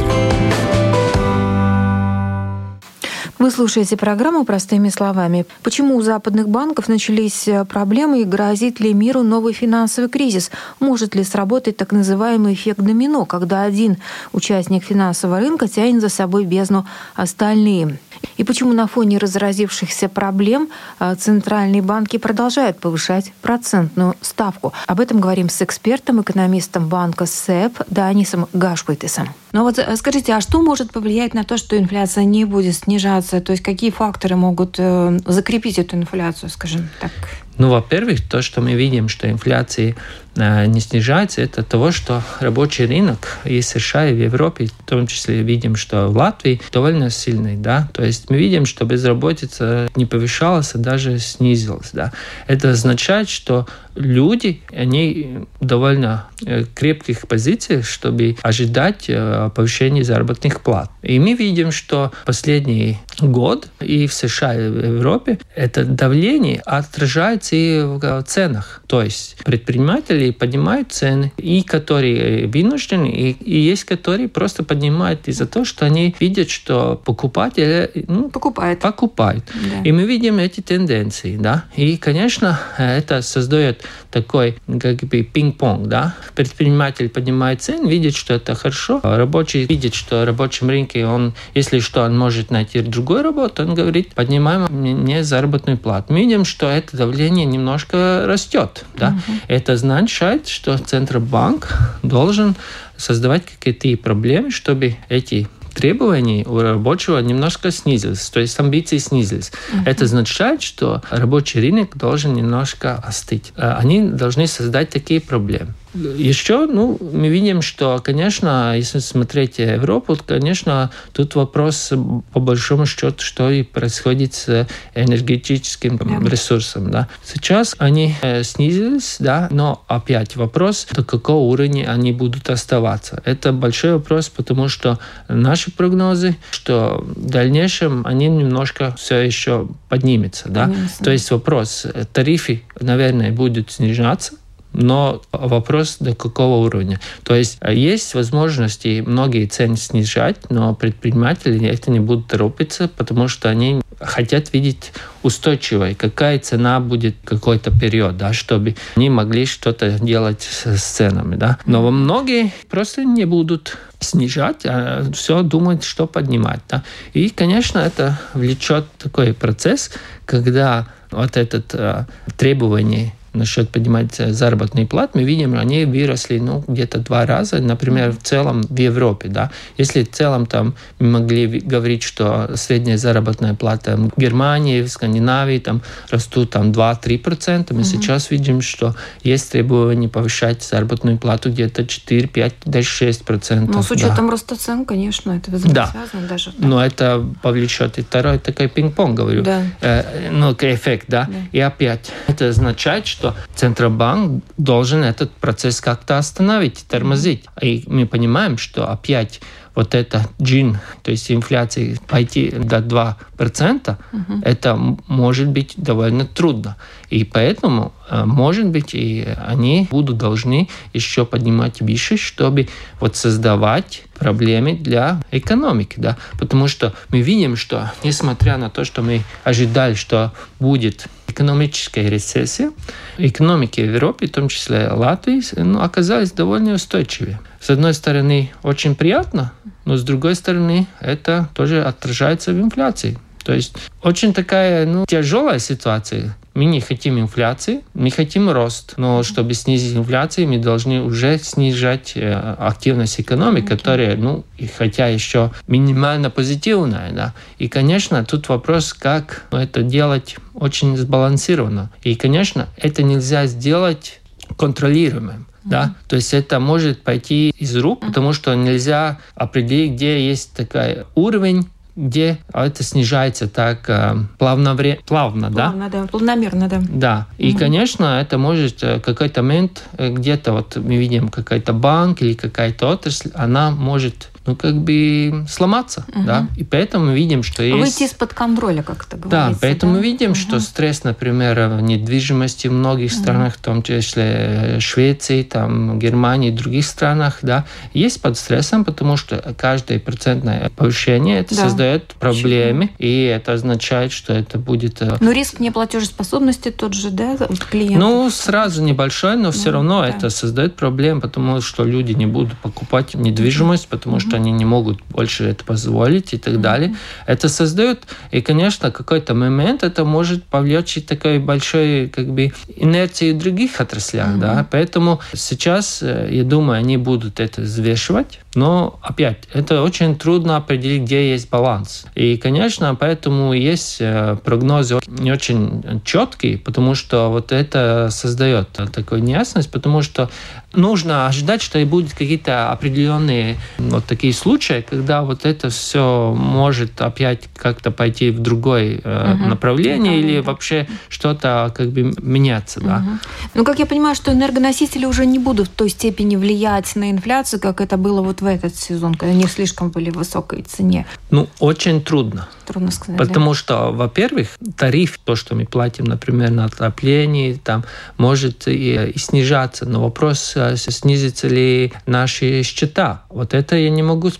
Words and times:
Вы 3.38 3.50
слушаете 3.52 3.96
программу 3.96 4.44
«Простыми 4.44 4.88
словами». 4.88 5.46
Почему 5.62 5.94
у 5.94 6.02
западных 6.02 6.48
банков 6.48 6.88
начались 6.88 7.46
э, 7.46 7.64
проблемы 7.64 8.22
и 8.22 8.24
грозит 8.24 8.80
ли 8.80 8.92
миру 8.92 9.22
новый 9.22 9.52
финансовый 9.52 10.08
кризис? 10.08 10.50
Может 10.80 11.14
ли 11.14 11.22
сработать 11.22 11.76
так 11.76 11.92
называемый 11.92 12.54
эффект 12.54 12.80
домино, 12.80 13.24
когда 13.24 13.62
один 13.62 13.98
участник 14.32 14.82
финансового 14.82 15.38
рынка 15.38 15.68
тянет 15.68 16.00
за 16.00 16.08
собой 16.08 16.44
бездну 16.44 16.84
остальные? 17.14 18.00
И 18.36 18.44
почему 18.44 18.72
на 18.72 18.86
фоне 18.86 19.18
разразившихся 19.18 20.08
проблем 20.08 20.68
э, 21.00 21.14
центральные 21.18 21.82
банки 21.82 22.16
продолжают 22.16 22.78
повышать 22.78 23.32
процентную 23.42 24.14
ставку? 24.20 24.72
Об 24.86 25.00
этом 25.00 25.20
говорим 25.20 25.48
с 25.48 25.62
экспертом, 25.62 26.22
экономистом 26.22 26.88
банка 26.88 27.26
СЭП 27.26 27.82
Данисом 27.88 28.48
Гашпайтесом. 28.52 29.28
Но 29.52 29.60
ну 29.60 29.64
вот 29.66 29.78
э, 29.78 29.96
скажите, 29.96 30.34
а 30.34 30.40
что 30.40 30.62
может 30.62 30.92
повлиять 30.92 31.34
на 31.34 31.44
то, 31.44 31.56
что 31.56 31.78
инфляция 31.78 32.24
не 32.24 32.44
будет 32.44 32.74
снижаться? 32.74 33.40
То 33.40 33.52
есть 33.52 33.62
какие 33.62 33.90
факторы 33.90 34.36
могут 34.36 34.76
э, 34.78 35.18
закрепить 35.26 35.78
эту 35.78 35.96
инфляцию, 35.96 36.50
скажем 36.50 36.88
так? 37.00 37.12
Ну, 37.56 37.70
во-первых, 37.70 38.28
то, 38.28 38.42
что 38.42 38.60
мы 38.60 38.72
видим, 38.72 39.08
что 39.08 39.30
инфляция 39.30 39.90
э, 39.90 39.94
не 40.36 40.80
снижается, 40.80 41.42
это 41.42 41.62
того, 41.62 41.90
что 41.90 42.22
рабочий 42.40 42.86
рынок 42.86 43.38
и 43.44 43.60
США, 43.60 44.08
и 44.08 44.14
в 44.14 44.18
Европе, 44.18 44.66
в 44.66 44.84
том 44.84 45.06
числе 45.06 45.42
видим, 45.42 45.76
что 45.76 46.08
в 46.08 46.16
Латвии 46.16 46.60
довольно 46.72 47.10
сильный, 47.10 47.56
да, 47.56 47.88
то 47.92 48.04
есть 48.04 48.30
мы 48.30 48.36
видим, 48.36 48.66
что 48.66 48.84
безработица 48.84 49.88
не 49.96 50.06
повышалась, 50.06 50.74
а 50.74 50.78
даже 50.78 51.18
снизилась, 51.18 51.90
да. 51.92 52.12
Это 52.46 52.70
означает, 52.70 53.28
что 53.28 53.66
люди, 53.94 54.62
они 54.72 55.46
довольно 55.60 56.26
э, 56.44 56.64
крепких 56.74 57.26
позициях, 57.28 57.86
чтобы 57.86 58.36
ожидать 58.42 59.04
э, 59.08 59.50
повышения 59.54 60.04
заработных 60.04 60.60
плат. 60.62 60.90
И 61.02 61.18
мы 61.18 61.34
видим, 61.34 61.70
что 61.70 62.12
последний 62.26 62.98
год 63.20 63.68
и 63.80 64.06
в 64.06 64.12
США, 64.12 64.54
и 64.54 64.68
в 64.68 64.96
Европе 64.96 65.38
это 65.54 65.84
давление 65.84 66.60
отражается 66.64 67.56
и 67.56 67.82
в 67.82 68.22
ценах. 68.26 68.82
То 68.86 69.02
есть 69.02 69.36
предприниматели 69.44 70.23
поднимают 70.32 70.92
цены, 70.92 71.32
и 71.36 71.62
которые 71.62 72.46
вынуждены, 72.46 73.06
и, 73.06 73.32
и 73.32 73.58
есть 73.58 73.84
которые 73.84 74.28
просто 74.28 74.64
поднимают 74.64 75.28
из-за 75.28 75.46
того, 75.46 75.64
что 75.64 75.86
они 75.86 76.14
видят, 76.20 76.50
что 76.50 77.00
покупатели 77.04 77.90
ну, 78.08 78.28
покупают. 78.28 78.80
покупают. 78.80 79.44
Да. 79.54 79.82
И 79.84 79.92
мы 79.92 80.04
видим 80.04 80.38
эти 80.38 80.60
тенденции. 80.60 81.36
Да? 81.36 81.64
И, 81.76 81.96
конечно, 81.96 82.58
это 82.78 83.22
создает 83.22 83.84
такой 84.10 84.56
как 84.80 84.96
бы 85.04 85.22
пинг-понг, 85.22 85.86
да. 85.88 86.14
Предприниматель 86.34 87.08
поднимает 87.08 87.62
цены, 87.62 87.88
видит, 87.88 88.14
что 88.14 88.34
это 88.34 88.54
хорошо, 88.54 89.00
рабочий 89.02 89.64
видит, 89.64 89.94
что 89.94 90.22
в 90.22 90.24
рабочем 90.24 90.68
рынке 90.68 91.06
он, 91.06 91.34
если 91.54 91.80
что, 91.80 92.02
он 92.02 92.16
может 92.18 92.50
найти 92.50 92.80
другую 92.80 93.22
работу, 93.22 93.62
он 93.62 93.74
говорит, 93.74 94.14
поднимаем 94.14 94.66
мне 94.70 95.24
заработную 95.24 95.78
плату. 95.78 96.12
Мы 96.12 96.20
видим, 96.20 96.44
что 96.44 96.68
это 96.68 96.96
давление 96.96 97.44
немножко 97.44 98.24
растет, 98.26 98.84
да. 98.96 99.08
Угу. 99.08 99.36
Это 99.48 99.76
означает, 100.14 100.48
что 100.48 100.78
Центробанк 100.78 101.72
должен 102.02 102.54
создавать 102.96 103.42
какие-то 103.46 104.00
проблемы, 104.00 104.50
чтобы 104.50 104.96
эти 105.08 105.48
требований 105.74 106.44
у 106.46 106.60
рабочего 106.60 107.18
немножко 107.18 107.72
снизились, 107.72 108.30
то 108.30 108.38
есть 108.38 108.58
амбиции 108.60 108.98
снизились. 108.98 109.50
Uh-huh. 109.50 109.82
Это 109.86 110.04
означает, 110.04 110.62
что 110.62 111.02
рабочий 111.10 111.60
рынок 111.60 111.96
должен 111.96 112.32
немножко 112.34 112.94
остыть. 112.94 113.52
А 113.56 113.76
они 113.76 114.08
должны 114.08 114.46
создать 114.46 114.90
такие 114.90 115.20
проблемы. 115.20 115.74
Еще, 115.94 116.66
ну, 116.66 116.98
мы 117.00 117.28
видим, 117.28 117.62
что, 117.62 118.00
конечно, 118.02 118.76
если 118.76 118.98
смотреть 118.98 119.58
Европу, 119.58 120.16
то, 120.16 120.24
конечно, 120.24 120.90
тут 121.12 121.34
вопрос 121.36 121.92
по 122.32 122.40
большому 122.40 122.86
счету, 122.86 123.14
что 123.18 123.50
и 123.50 123.62
происходит 123.62 124.34
с 124.34 124.66
энергетическим 124.94 125.96
yeah. 125.96 126.28
ресурсом, 126.28 126.90
да. 126.90 127.08
Сейчас 127.24 127.76
они 127.78 128.14
э, 128.22 128.42
снизились, 128.42 129.16
да, 129.20 129.48
но 129.50 129.84
опять 129.86 130.36
вопрос, 130.36 130.86
до 130.92 131.04
какого 131.04 131.44
уровня 131.44 131.90
они 131.90 132.12
будут 132.12 132.50
оставаться. 132.50 133.22
Это 133.24 133.52
большой 133.52 133.94
вопрос, 133.94 134.28
потому 134.28 134.68
что 134.68 134.98
наши 135.28 135.70
прогнозы, 135.70 136.36
что 136.50 137.04
в 137.06 137.30
дальнейшем 137.30 138.06
они 138.06 138.26
немножко 138.28 138.94
все 138.98 139.20
еще 139.20 139.68
поднимется, 139.88 140.48
да. 140.48 140.64
Конечно. 140.64 141.04
То 141.04 141.10
есть 141.12 141.30
вопрос, 141.30 141.86
тарифы, 142.12 142.62
наверное, 142.80 143.30
будут 143.30 143.70
снижаться, 143.70 144.34
но 144.74 145.22
вопрос 145.32 145.96
до 146.00 146.14
какого 146.14 146.64
уровня. 146.64 147.00
То 147.22 147.34
есть 147.34 147.58
э, 147.60 147.74
есть 147.74 148.14
возможности 148.14 149.02
многие 149.06 149.46
цены 149.46 149.76
снижать, 149.76 150.50
но 150.50 150.74
предприниматели 150.74 151.66
это 151.66 151.90
не 151.90 152.00
будут 152.00 152.26
торопиться, 152.26 152.88
потому 152.88 153.28
что 153.28 153.48
они 153.48 153.80
хотят 154.00 154.52
видеть 154.52 154.92
устойчивой, 155.22 155.94
какая 155.94 156.38
цена 156.38 156.80
будет 156.80 157.16
какой-то 157.24 157.70
период, 157.70 158.16
да, 158.16 158.32
чтобы 158.32 158.74
они 158.96 159.08
могли 159.08 159.46
что-то 159.46 159.98
делать 159.98 160.42
с 160.42 160.82
ценами. 160.82 161.36
Да. 161.36 161.58
Но 161.66 161.90
многие 161.90 162.52
просто 162.68 163.04
не 163.04 163.24
будут 163.24 163.78
снижать, 164.00 164.66
а 164.66 165.04
все 165.12 165.42
думают, 165.42 165.84
что 165.84 166.06
поднимать. 166.06 166.60
Да. 166.68 166.82
И, 167.14 167.30
конечно, 167.30 167.78
это 167.78 168.20
влечет 168.34 168.84
такой 168.98 169.32
процесс, 169.32 169.90
когда 170.26 170.86
вот 171.10 171.36
это 171.36 171.62
э, 171.72 172.32
требование 172.36 173.14
насчет 173.34 173.70
поднимать 173.70 174.14
заработные 174.16 174.86
платы, 174.86 175.18
мы 175.18 175.24
видим, 175.24 175.58
они 175.58 175.84
выросли 175.84 176.38
ну, 176.38 176.64
где-то 176.66 176.98
два 176.98 177.26
раза, 177.26 177.58
например, 177.58 178.12
в 178.12 178.22
целом 178.22 178.62
в 178.62 178.78
Европе. 178.78 179.28
Да? 179.28 179.50
Если 179.78 180.02
в 180.02 180.10
целом 180.10 180.46
там 180.46 180.74
мы 180.98 181.08
могли 181.20 181.60
говорить, 181.60 182.02
что 182.02 182.56
средняя 182.56 182.96
заработная 182.96 183.54
плата 183.54 183.96
в 183.96 184.18
Германии, 184.20 184.82
в 184.82 184.88
Скандинавии 184.88 185.58
там 185.58 185.82
растут 186.10 186.50
там 186.50 186.70
2-3%, 186.72 187.72
мы 187.72 187.80
угу. 187.80 187.84
сейчас 187.84 188.30
видим, 188.30 188.60
что 188.60 188.94
есть 189.22 189.52
требование 189.52 190.08
повышать 190.08 190.62
заработную 190.62 191.18
плату 191.18 191.50
где-то 191.50 191.86
4, 191.86 192.28
5, 192.28 192.54
даже 192.64 193.06
6%. 193.06 193.70
Ну, 193.72 193.82
с 193.82 193.90
учетом 193.90 194.26
да. 194.26 194.30
роста 194.30 194.56
цен, 194.56 194.84
конечно, 194.84 195.32
это 195.32 195.50
да. 195.50 195.92
даже. 196.28 196.52
Да. 196.58 196.66
Но 196.66 196.84
это 196.84 197.24
повлечет 197.42 197.98
и 197.98 198.02
второй 198.02 198.38
такой 198.38 198.68
пинг-понг, 198.68 199.14
говорю. 199.14 199.42
Да. 199.42 199.62
Э, 199.80 200.30
ну, 200.30 200.54
эффект, 200.74 201.06
да? 201.08 201.28
да. 201.30 201.34
И 201.52 201.60
опять 201.60 202.10
это 202.26 202.48
означает, 202.48 203.06
что 203.06 203.23
что 203.24 203.34
Центробанк 203.54 204.44
должен 204.58 205.02
этот 205.02 205.32
процесс 205.32 205.80
как-то 205.80 206.18
остановить, 206.18 206.84
тормозить. 206.86 207.44
И 207.62 207.84
мы 207.86 208.06
понимаем, 208.06 208.58
что 208.58 208.90
опять 208.90 209.40
вот 209.74 209.94
это 209.94 210.28
джин, 210.40 210.78
то 211.02 211.10
есть 211.10 211.30
инфляция 211.32 211.96
пойти 212.06 212.50
до 212.50 212.78
2%, 212.78 213.96
угу. 214.12 214.40
это 214.44 214.76
может 214.76 215.48
быть 215.48 215.74
довольно 215.76 216.26
трудно. 216.26 216.76
И 217.10 217.24
поэтому, 217.24 217.92
э, 218.08 218.24
может 218.24 218.66
быть, 218.66 218.94
и 218.94 219.26
они 219.48 219.88
будут 219.90 220.18
должны 220.18 220.68
еще 220.92 221.24
поднимать 221.24 221.80
выше, 221.80 222.16
чтобы 222.16 222.68
вот 223.00 223.16
создавать 223.16 224.02
проблемы 224.16 224.74
для 224.74 225.20
экономики. 225.32 225.94
Да? 225.96 226.16
Потому 226.38 226.68
что 226.68 226.92
мы 227.08 227.22
видим, 227.22 227.56
что 227.56 227.90
несмотря 228.04 228.58
на 228.58 228.70
то, 228.70 228.84
что 228.84 229.02
мы 229.02 229.22
ожидали, 229.42 229.94
что 229.94 230.32
будет 230.60 231.08
экономическая 231.34 232.08
рецессия, 232.08 232.70
экономики 233.18 233.80
в 233.80 233.92
Европе, 233.92 234.26
в 234.26 234.30
том 234.30 234.48
числе 234.48 234.88
Латвии, 234.88 235.42
ну, 235.56 235.82
оказались 235.82 236.32
довольно 236.32 236.74
устойчивые. 236.74 237.40
С 237.60 237.70
одной 237.70 237.92
стороны, 237.94 238.52
очень 238.62 238.94
приятно, 238.94 239.52
но 239.84 239.96
с 239.96 240.04
другой 240.04 240.36
стороны, 240.36 240.86
это 241.00 241.48
тоже 241.54 241.82
отражается 241.82 242.52
в 242.52 242.60
инфляции. 242.60 243.18
То 243.44 243.52
есть 243.52 243.74
очень 244.02 244.32
такая 244.32 244.86
ну, 244.86 245.04
тяжелая 245.06 245.58
ситуация. 245.58 246.36
Мы 246.54 246.66
не 246.66 246.80
хотим 246.80 247.18
инфляции, 247.18 247.82
мы 247.94 248.10
хотим 248.10 248.48
рост. 248.48 248.94
Но 248.96 249.22
чтобы 249.22 249.54
снизить 249.54 249.96
инфляцию, 249.96 250.48
мы 250.48 250.58
должны 250.58 251.02
уже 251.02 251.38
снижать 251.38 252.12
э, 252.14 252.32
активность 252.58 253.20
экономики, 253.20 253.64
okay. 253.64 253.76
которая, 253.76 254.16
ну, 254.16 254.44
и 254.56 254.66
хотя 254.66 255.08
еще 255.08 255.50
минимально 255.66 256.30
позитивная. 256.30 257.12
Да. 257.12 257.34
И, 257.58 257.68
конечно, 257.68 258.24
тут 258.24 258.48
вопрос, 258.48 258.94
как 258.94 259.46
это 259.50 259.82
делать 259.82 260.36
очень 260.54 260.96
сбалансированно. 260.96 261.90
И, 262.02 262.14
конечно, 262.14 262.68
это 262.76 263.02
нельзя 263.02 263.46
сделать 263.46 264.20
контролируемым. 264.56 265.46
Да? 265.64 265.94
То 266.08 266.16
есть 266.16 266.34
это 266.34 266.60
может 266.60 267.02
пойти 267.02 267.50
из 267.58 267.74
рук, 267.76 268.00
потому 268.00 268.32
что 268.32 268.54
нельзя 268.54 269.18
определить, 269.34 269.92
где 269.92 270.24
есть 270.26 270.52
такой 270.52 271.04
уровень 271.14 271.66
где 271.96 272.38
это 272.52 272.82
снижается 272.82 273.48
так 273.48 273.88
э, 273.88 274.16
плавно, 274.38 274.74
вре... 274.74 275.00
плавно, 275.06 275.50
плавно, 275.50 275.88
да? 275.88 276.00
да, 276.00 276.06
планомерно, 276.08 276.68
да. 276.68 276.82
Да, 276.88 277.26
и, 277.38 277.50
угу. 277.50 277.58
конечно, 277.58 278.20
это 278.20 278.36
может 278.36 278.82
э, 278.82 279.00
какой-то 279.00 279.42
момент, 279.42 279.84
э, 279.96 280.10
где-то 280.10 280.52
вот 280.52 280.76
мы 280.76 280.96
видим 280.96 281.28
какой-то 281.28 281.72
банк 281.72 282.20
или 282.22 282.34
какая-то 282.34 282.88
отрасль, 282.88 283.30
она 283.34 283.70
может 283.70 284.30
ну, 284.46 284.56
как 284.56 284.76
бы 284.76 285.46
сломаться, 285.48 286.04
угу. 286.08 286.24
да, 286.24 286.48
и 286.56 286.64
поэтому 286.64 287.06
мы 287.06 287.14
видим, 287.14 287.42
что 287.42 287.62
есть... 287.62 287.78
Выйти 287.78 288.10
из-под 288.10 288.34
контроля, 288.34 288.82
как 288.82 289.06
это 289.06 289.16
говорится. 289.16 289.52
Да, 289.52 289.58
поэтому 289.60 289.92
да? 289.92 289.98
мы 289.98 290.04
видим, 290.04 290.30
угу. 290.32 290.36
что 290.36 290.60
стресс, 290.60 291.02
например, 291.04 291.68
в 291.68 291.80
недвижимости 291.80 292.68
в 292.68 292.72
многих 292.72 293.12
угу. 293.12 293.20
странах, 293.20 293.54
в 293.54 293.60
том 293.60 293.82
числе 293.82 294.78
Швеции, 294.80 295.42
там, 295.42 295.98
Германии 295.98 296.50
других 296.50 296.84
странах, 296.84 297.38
да, 297.40 297.64
есть 297.94 298.20
под 298.20 298.36
стрессом, 298.36 298.84
потому 298.84 299.16
что 299.16 299.54
каждое 299.56 299.98
процентное 299.98 300.70
повышение 300.76 301.38
это 301.38 301.54
да. 301.54 301.62
создает 301.62 302.08
проблемы, 302.14 302.88
Почему? 302.88 302.96
и 302.98 303.22
это 303.24 303.54
означает, 303.54 304.12
что 304.12 304.34
это 304.34 304.58
будет... 304.58 305.00
Э, 305.00 305.16
но 305.20 305.32
риск 305.32 305.58
неплатежеспособности 305.60 306.70
тот 306.70 306.92
же, 306.92 307.10
да, 307.10 307.36
клиент? 307.70 307.98
Ну, 307.98 308.28
сразу 308.30 308.82
небольшой, 308.82 309.36
но 309.36 309.52
все 309.52 309.66
ну, 309.66 309.72
равно 309.72 310.00
да. 310.02 310.08
это 310.08 310.28
создает 310.30 310.76
проблемы, 310.76 311.22
потому 311.22 311.62
что 311.62 311.84
люди 311.84 312.12
не 312.12 312.26
будут 312.26 312.58
покупать 312.58 313.14
недвижимость, 313.14 313.88
потому 313.88 314.20
что 314.20 314.33
что 314.34 314.40
они 314.40 314.52
не 314.52 314.64
могут 314.64 315.00
больше 315.10 315.44
это 315.44 315.64
позволить 315.64 316.34
и 316.34 316.38
так 316.38 316.60
далее. 316.60 316.96
Это 317.26 317.48
создает, 317.48 318.02
и, 318.32 318.40
конечно, 318.40 318.90
какой-то 318.90 319.34
момент 319.34 319.84
это 319.84 320.04
может 320.04 320.44
повлечь 320.44 320.98
такой 321.06 321.38
большой 321.38 322.08
как 322.08 322.26
бы 322.26 322.52
инерции 322.76 323.32
в 323.32 323.38
других 323.38 323.80
отраслях, 323.80 324.28
mm-hmm. 324.28 324.40
да, 324.40 324.66
поэтому 324.70 325.20
сейчас, 325.34 326.02
э, 326.02 326.28
я 326.30 326.42
думаю, 326.42 326.78
они 326.78 326.96
будут 326.96 327.40
это 327.40 327.62
взвешивать, 327.62 328.40
но 328.54 328.98
опять, 329.02 329.48
это 329.52 329.82
очень 329.82 330.16
трудно 330.16 330.56
определить, 330.56 331.02
где 331.02 331.30
есть 331.30 331.50
баланс. 331.50 332.06
И, 332.14 332.36
конечно, 332.36 332.94
поэтому 332.94 333.52
есть 333.52 333.98
э, 334.00 334.36
прогнозы 334.44 334.98
не 335.06 335.32
очень 335.32 336.00
четкие, 336.04 336.58
потому 336.58 336.94
что 336.94 337.30
вот 337.30 337.52
это 337.52 338.08
создает 338.10 338.68
такую 338.92 339.22
неясность, 339.22 339.70
потому 339.70 340.02
что 340.02 340.30
нужно 340.76 341.26
ожидать, 341.26 341.62
что 341.62 341.78
и 341.78 341.84
будут 341.84 342.12
какие-то 342.12 342.70
определенные 342.70 343.56
вот 343.78 344.04
такие 344.04 344.32
случаи, 344.32 344.84
когда 344.88 345.22
вот 345.22 345.44
это 345.44 345.70
все 345.70 346.34
может 346.36 347.00
опять 347.00 347.48
как-то 347.56 347.90
пойти 347.90 348.30
в 348.30 348.40
другое 348.40 348.98
угу. 348.98 349.48
направление 349.48 350.18
или 350.18 350.40
вообще 350.40 350.86
что-то 351.08 351.72
как 351.74 351.90
бы 351.90 352.12
меняться, 352.20 352.80
да. 352.80 352.96
Угу. 352.96 353.18
Ну, 353.54 353.64
как 353.64 353.78
я 353.78 353.86
понимаю, 353.86 354.14
что 354.14 354.32
энергоносители 354.32 355.06
уже 355.06 355.26
не 355.26 355.38
будут 355.38 355.68
в 355.68 355.72
той 355.72 355.88
степени 355.88 356.36
влиять 356.36 356.96
на 356.96 357.10
инфляцию, 357.10 357.60
как 357.60 357.80
это 357.80 357.96
было 357.96 358.22
вот 358.22 358.40
в 358.44 358.46
этот 358.46 358.76
сезон, 358.76 359.14
когда 359.14 359.34
они 359.34 359.46
слишком 359.46 359.90
были 359.90 360.10
в 360.10 360.14
высокой 360.14 360.62
цене. 360.62 361.06
Ну, 361.30 361.48
очень 361.58 362.02
трудно. 362.02 362.48
Трудно 362.66 362.90
сказать. 362.90 363.18
Потому 363.18 363.50
да? 363.50 363.54
что, 363.54 363.92
во-первых, 363.92 364.48
тариф, 364.76 365.18
то, 365.24 365.34
что 365.34 365.54
мы 365.54 365.64
платим, 365.66 366.04
например, 366.04 366.50
на 366.50 366.66
отопление, 366.66 367.56
там 367.56 367.84
может 368.16 368.68
и, 368.68 369.12
и 369.12 369.18
снижаться, 369.18 369.86
но 369.86 370.02
вопрос 370.02 370.56
снизится 370.76 371.48
ли 371.48 371.92
наши 372.06 372.62
счета. 372.62 373.22
Вот 373.28 373.54
это 373.54 373.76
я 373.76 373.90
не 373.90 374.02
могу 374.02 374.30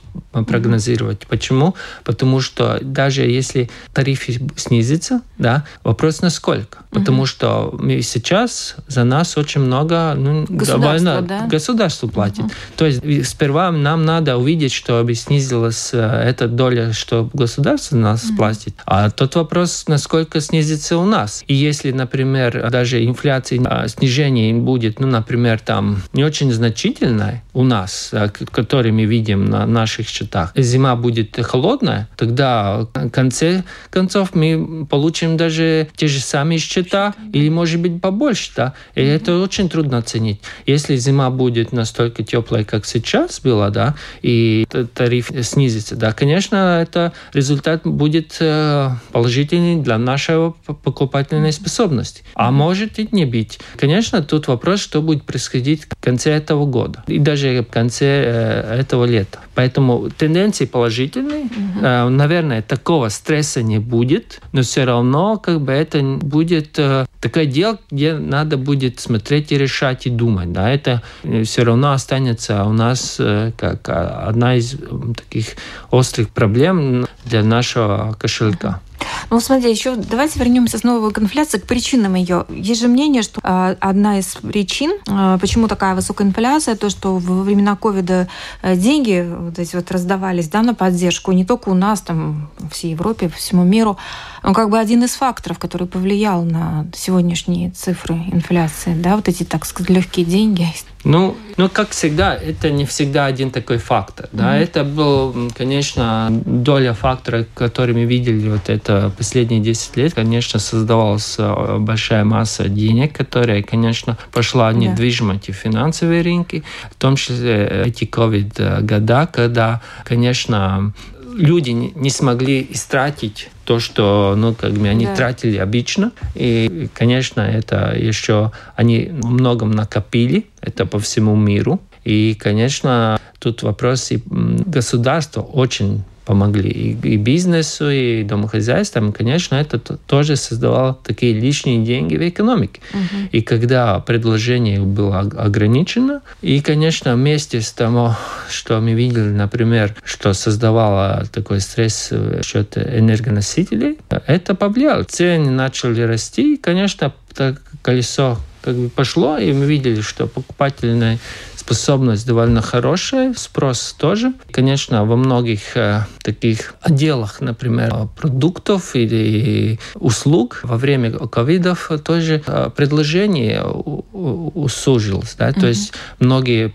прогнозировать. 0.43 1.21
Mm-hmm. 1.21 1.29
Почему? 1.29 1.75
Потому 2.05 2.41
что 2.41 2.79
даже 2.83 3.23
если 3.23 3.71
тариф 3.93 4.27
снизится, 4.57 5.21
да, 5.39 5.65
вопрос 5.83 6.23
насколько. 6.23 6.79
Mm-hmm. 6.79 6.99
Потому 6.99 7.27
что 7.27 7.75
мы 7.79 8.03
сейчас 8.03 8.77
за 8.89 9.05
нас 9.05 9.37
очень 9.37 9.61
много 9.61 10.15
ну, 10.17 10.47
довольно 10.49 11.23
да? 11.23 11.47
государство 11.47 12.09
платит. 12.09 12.45
Mm-hmm. 12.45 12.77
То 12.77 12.87
есть 12.87 13.29
сперва 13.29 13.71
нам 13.71 14.05
надо 14.05 14.37
увидеть, 14.37 14.73
чтобы 14.73 15.15
снизилась 15.15 15.91
э, 15.93 15.99
эта 15.99 16.49
доля, 16.49 16.93
что 16.93 17.31
государство 17.33 17.97
нас 17.97 18.25
mm-hmm. 18.25 18.37
платит. 18.37 18.75
А 18.87 19.11
тот 19.11 19.35
вопрос, 19.37 19.85
насколько 19.89 20.41
снизится 20.41 20.99
у 20.99 21.05
нас. 21.05 21.45
И 21.47 21.55
если, 21.55 21.93
например, 21.93 22.71
даже 22.71 23.05
инфляция, 23.05 23.61
а, 23.65 23.89
снижение 23.89 24.55
будет, 24.55 25.01
ну, 25.01 25.07
например, 25.07 25.61
там 25.61 26.03
не 26.13 26.25
очень 26.25 26.53
значительное 26.53 27.43
у 27.53 27.65
нас, 27.65 28.11
э, 28.13 28.29
который 28.29 28.93
мы 28.93 29.05
видим 29.05 29.45
на 29.45 29.67
наших 29.67 30.11
счетах, 30.25 30.53
зима 30.57 30.97
будет 30.97 31.37
холодная, 31.45 32.09
тогда 32.17 32.87
в 32.95 33.11
конце 33.11 33.65
концов 33.91 34.35
мы 34.35 34.87
получим 34.89 35.37
даже 35.37 35.89
те 35.97 36.09
же 36.09 36.21
самые 36.21 36.59
счета 36.59 37.15
или, 37.33 37.49
может 37.49 37.81
быть, 37.81 38.01
побольше. 38.01 38.51
Да? 38.57 38.75
И 38.95 39.01
mm-hmm. 39.01 39.17
это 39.17 39.39
очень 39.41 39.69
трудно 39.69 39.99
оценить. 39.99 40.41
Если 40.67 40.97
зима 40.97 41.31
будет 41.31 41.73
настолько 41.73 42.23
теплая, 42.23 42.65
как 42.65 42.87
сейчас 42.87 43.41
была, 43.41 43.71
да, 43.71 43.95
и 44.23 44.67
тариф 44.95 45.31
снизится, 45.43 45.97
да, 45.97 46.13
конечно, 46.13 46.81
это 46.81 47.13
результат 47.33 47.83
будет 47.85 48.37
э, 48.41 48.91
положительный 49.13 49.77
для 49.77 49.99
нашей 49.99 50.53
покупательной 50.85 51.53
способности. 51.53 52.23
А 52.35 52.51
может 52.51 52.99
и 52.99 53.09
не 53.13 53.25
быть. 53.25 53.59
Конечно, 53.77 54.23
тут 54.23 54.49
вопрос, 54.49 54.81
что 54.81 55.03
будет 55.03 55.25
происходить 55.25 55.85
в 55.85 56.03
конце 56.03 56.33
этого 56.33 56.67
года 56.67 57.05
и 57.07 57.19
даже 57.19 57.63
в 57.63 57.73
конце 57.73 58.07
э, 58.07 58.81
этого 58.81 59.05
лета. 59.05 59.41
Поэтому 59.55 60.11
тенденции 60.17 60.65
положительные. 60.65 61.45
Угу. 61.45 62.11
Наверное, 62.11 62.63
такого 62.63 63.09
стресса 63.09 63.63
не 63.63 63.79
будет, 63.79 64.41
но 64.53 64.63
все 64.63 64.85
равно 64.85 65.39
как 65.39 65.61
бы 65.61 65.73
это 65.73 66.03
будет 66.03 66.79
э, 66.79 67.07
такое 67.21 67.47
дело, 67.47 67.79
где 67.91 68.15
надо 68.15 68.57
будет 68.57 69.01
смотреть 69.01 69.53
и 69.53 69.59
решать 69.59 70.07
и 70.07 70.11
думать. 70.11 70.53
Да, 70.53 70.71
это 70.71 71.03
все 71.45 71.65
равно 71.65 71.93
останется 71.93 72.65
у 72.65 72.73
нас 72.73 73.21
как 73.57 73.89
одна 73.89 74.57
из 74.57 74.77
таких 75.17 75.57
острых 75.91 76.29
проблем 76.31 77.07
для 77.25 77.43
нашего 77.43 78.17
кошелька. 78.19 78.81
Ну, 79.31 79.41
смотри, 79.41 79.71
еще 79.71 79.97
давайте 79.97 80.39
вернемся 80.39 80.79
снова 80.79 81.11
к 81.11 81.19
инфляции, 81.19 81.59
к 81.59 81.67
причинам 81.67 82.15
ее. 82.15 82.47
Есть 82.49 82.81
же 82.81 82.89
мнение, 82.89 83.23
что 83.23 83.41
э, 83.43 83.77
одна 83.81 84.19
из 84.19 84.37
причин, 84.37 84.93
э, 85.07 85.39
почему 85.41 85.69
такая 85.69 85.95
высокая 85.95 86.27
инфляция, 86.27 86.77
то, 86.77 86.91
что 86.91 87.17
во 87.17 87.43
времена 87.43 87.77
ковида 87.77 88.29
э, 88.63 88.77
деньги 88.77 89.27
вот 89.39 89.59
эти 89.59 89.77
вот 89.77 89.91
раздавались 89.91 90.49
да, 90.49 90.63
на 90.63 90.75
поддержку 90.75 91.33
не 91.33 91.45
только 91.45 91.69
у 91.71 91.75
нас, 91.75 92.01
там, 92.01 92.51
всей 92.71 92.93
Европе, 92.93 93.29
всему 93.29 93.65
миру, 93.65 93.99
он 94.45 94.53
как 94.53 94.69
бы 94.69 94.79
один 94.79 95.03
из 95.03 95.15
факторов, 95.15 95.59
который 95.59 95.87
повлиял 95.87 96.45
на 96.45 96.87
сегодняшние 96.95 97.71
цифры 97.71 98.15
инфляции, 98.31 98.95
да, 98.95 99.17
вот 99.17 99.29
эти, 99.29 99.43
так 99.43 99.65
сказать, 99.65 99.91
легкие 99.91 100.27
деньги. 100.27 100.67
Ну, 101.05 101.37
ну, 101.57 101.69
как 101.69 101.91
всегда, 101.91 102.35
это 102.35 102.71
не 102.71 102.87
всегда 102.87 103.27
один 103.27 103.51
такой 103.51 103.77
фактор. 103.77 104.29
Да? 104.33 104.57
Mm-hmm. 104.57 104.63
Это 104.63 104.85
был, 104.85 105.51
конечно, 105.57 106.29
доля 106.31 106.95
фактора, 106.95 107.47
который 107.55 107.95
мы 107.95 108.05
видели 108.05 108.49
вот 108.49 108.71
это 108.71 109.13
последние 109.17 109.61
10 109.61 109.97
лет. 109.97 110.15
Конечно, 110.15 110.59
создавалась 110.59 111.37
э, 111.39 111.77
большая 111.79 112.25
масса 112.25 112.69
денег, 112.69 113.15
которая, 113.17 113.63
конечно, 113.63 114.17
пошла 114.33 114.71
в 114.71 114.77
недвижимость 114.77 115.51
и 115.51 115.53
финансовые 115.53 116.23
рынки, 116.23 116.65
в 116.91 116.95
том 116.95 117.17
числе 117.17 117.85
эти 117.87 118.07
ковид-года, 118.07 119.29
когда, 119.31 119.83
конечно, 120.05 120.93
люди 121.35 121.71
не 121.71 122.11
смогли 122.11 122.67
истратить 122.71 123.51
то, 123.65 123.81
что 123.81 124.35
ну, 124.37 124.55
как 124.55 124.73
бы 124.73 124.89
они 124.89 125.07
да. 125.07 125.15
тратили 125.15 125.57
обычно. 125.57 126.13
И, 126.35 126.89
конечно, 126.93 127.41
это 127.41 127.95
еще 127.97 128.53
они 128.77 129.11
многом 129.11 129.71
накопили, 129.71 130.47
это 130.61 130.87
по 130.87 130.99
всему 130.99 131.37
миру. 131.37 131.81
И, 132.05 132.37
конечно, 132.39 133.19
тут 133.39 133.63
вопрос 133.63 134.13
и 134.13 134.23
государство 134.27 135.41
очень 135.41 136.05
помогли 136.25 136.71
и, 136.71 137.09
и 137.09 137.17
бизнесу, 137.17 137.91
и 137.91 138.23
домохозяйствам. 138.23 139.13
Конечно, 139.13 139.57
это 139.57 139.79
тоже 139.79 140.37
создавало 140.37 140.99
такие 141.05 141.33
лишние 141.33 141.85
деньги 141.85 142.17
в 142.17 142.29
экономике. 142.29 142.81
Угу. 142.93 143.29
И 143.33 143.41
когда 143.43 144.01
предложение 144.01 144.81
было 144.81 145.21
ограничено, 145.21 146.23
и, 146.43 146.61
конечно, 146.61 147.15
вместе 147.15 147.61
с 147.61 147.73
тому, 147.73 148.15
что 148.49 148.81
мы 148.81 148.93
видели, 148.93 149.21
например, 149.21 149.95
что 150.05 150.33
создавало 150.33 151.25
такой 151.33 151.61
стресс 151.61 152.11
в 152.11 152.43
счет 152.43 152.77
энергоносителей, 152.77 153.99
это 154.27 154.55
повлияло. 154.55 155.05
Цены 155.05 155.51
начали 155.51 156.03
расти, 156.03 156.55
и, 156.55 156.57
конечно, 156.57 157.13
так 157.35 157.61
колесо 157.83 158.39
как 158.63 158.77
бы 158.77 158.89
пошло, 158.89 159.37
и 159.37 159.53
мы 159.53 159.67
видели, 159.67 160.01
что 160.01 160.27
покупательная 160.27 161.19
способность 161.65 162.27
довольно 162.27 162.61
хорошая, 162.61 163.33
спрос 163.35 163.95
тоже. 163.99 164.35
Конечно, 164.51 165.05
во 165.07 165.17
многих 165.17 165.77
э, 165.77 166.05
таких 166.23 166.75
отделах, 166.83 167.41
например, 167.41 168.09
продуктов 168.17 168.95
или 168.95 169.79
услуг 169.95 170.61
во 170.63 170.77
время 170.77 171.13
ковидов 171.13 171.91
тоже 172.05 172.43
э, 172.47 172.71
предложение 172.77 173.65
усужилось. 173.65 175.37
Да? 175.39 175.49
Mm-hmm. 175.49 175.61
То 175.61 175.67
есть 175.67 175.93
многие 176.19 176.73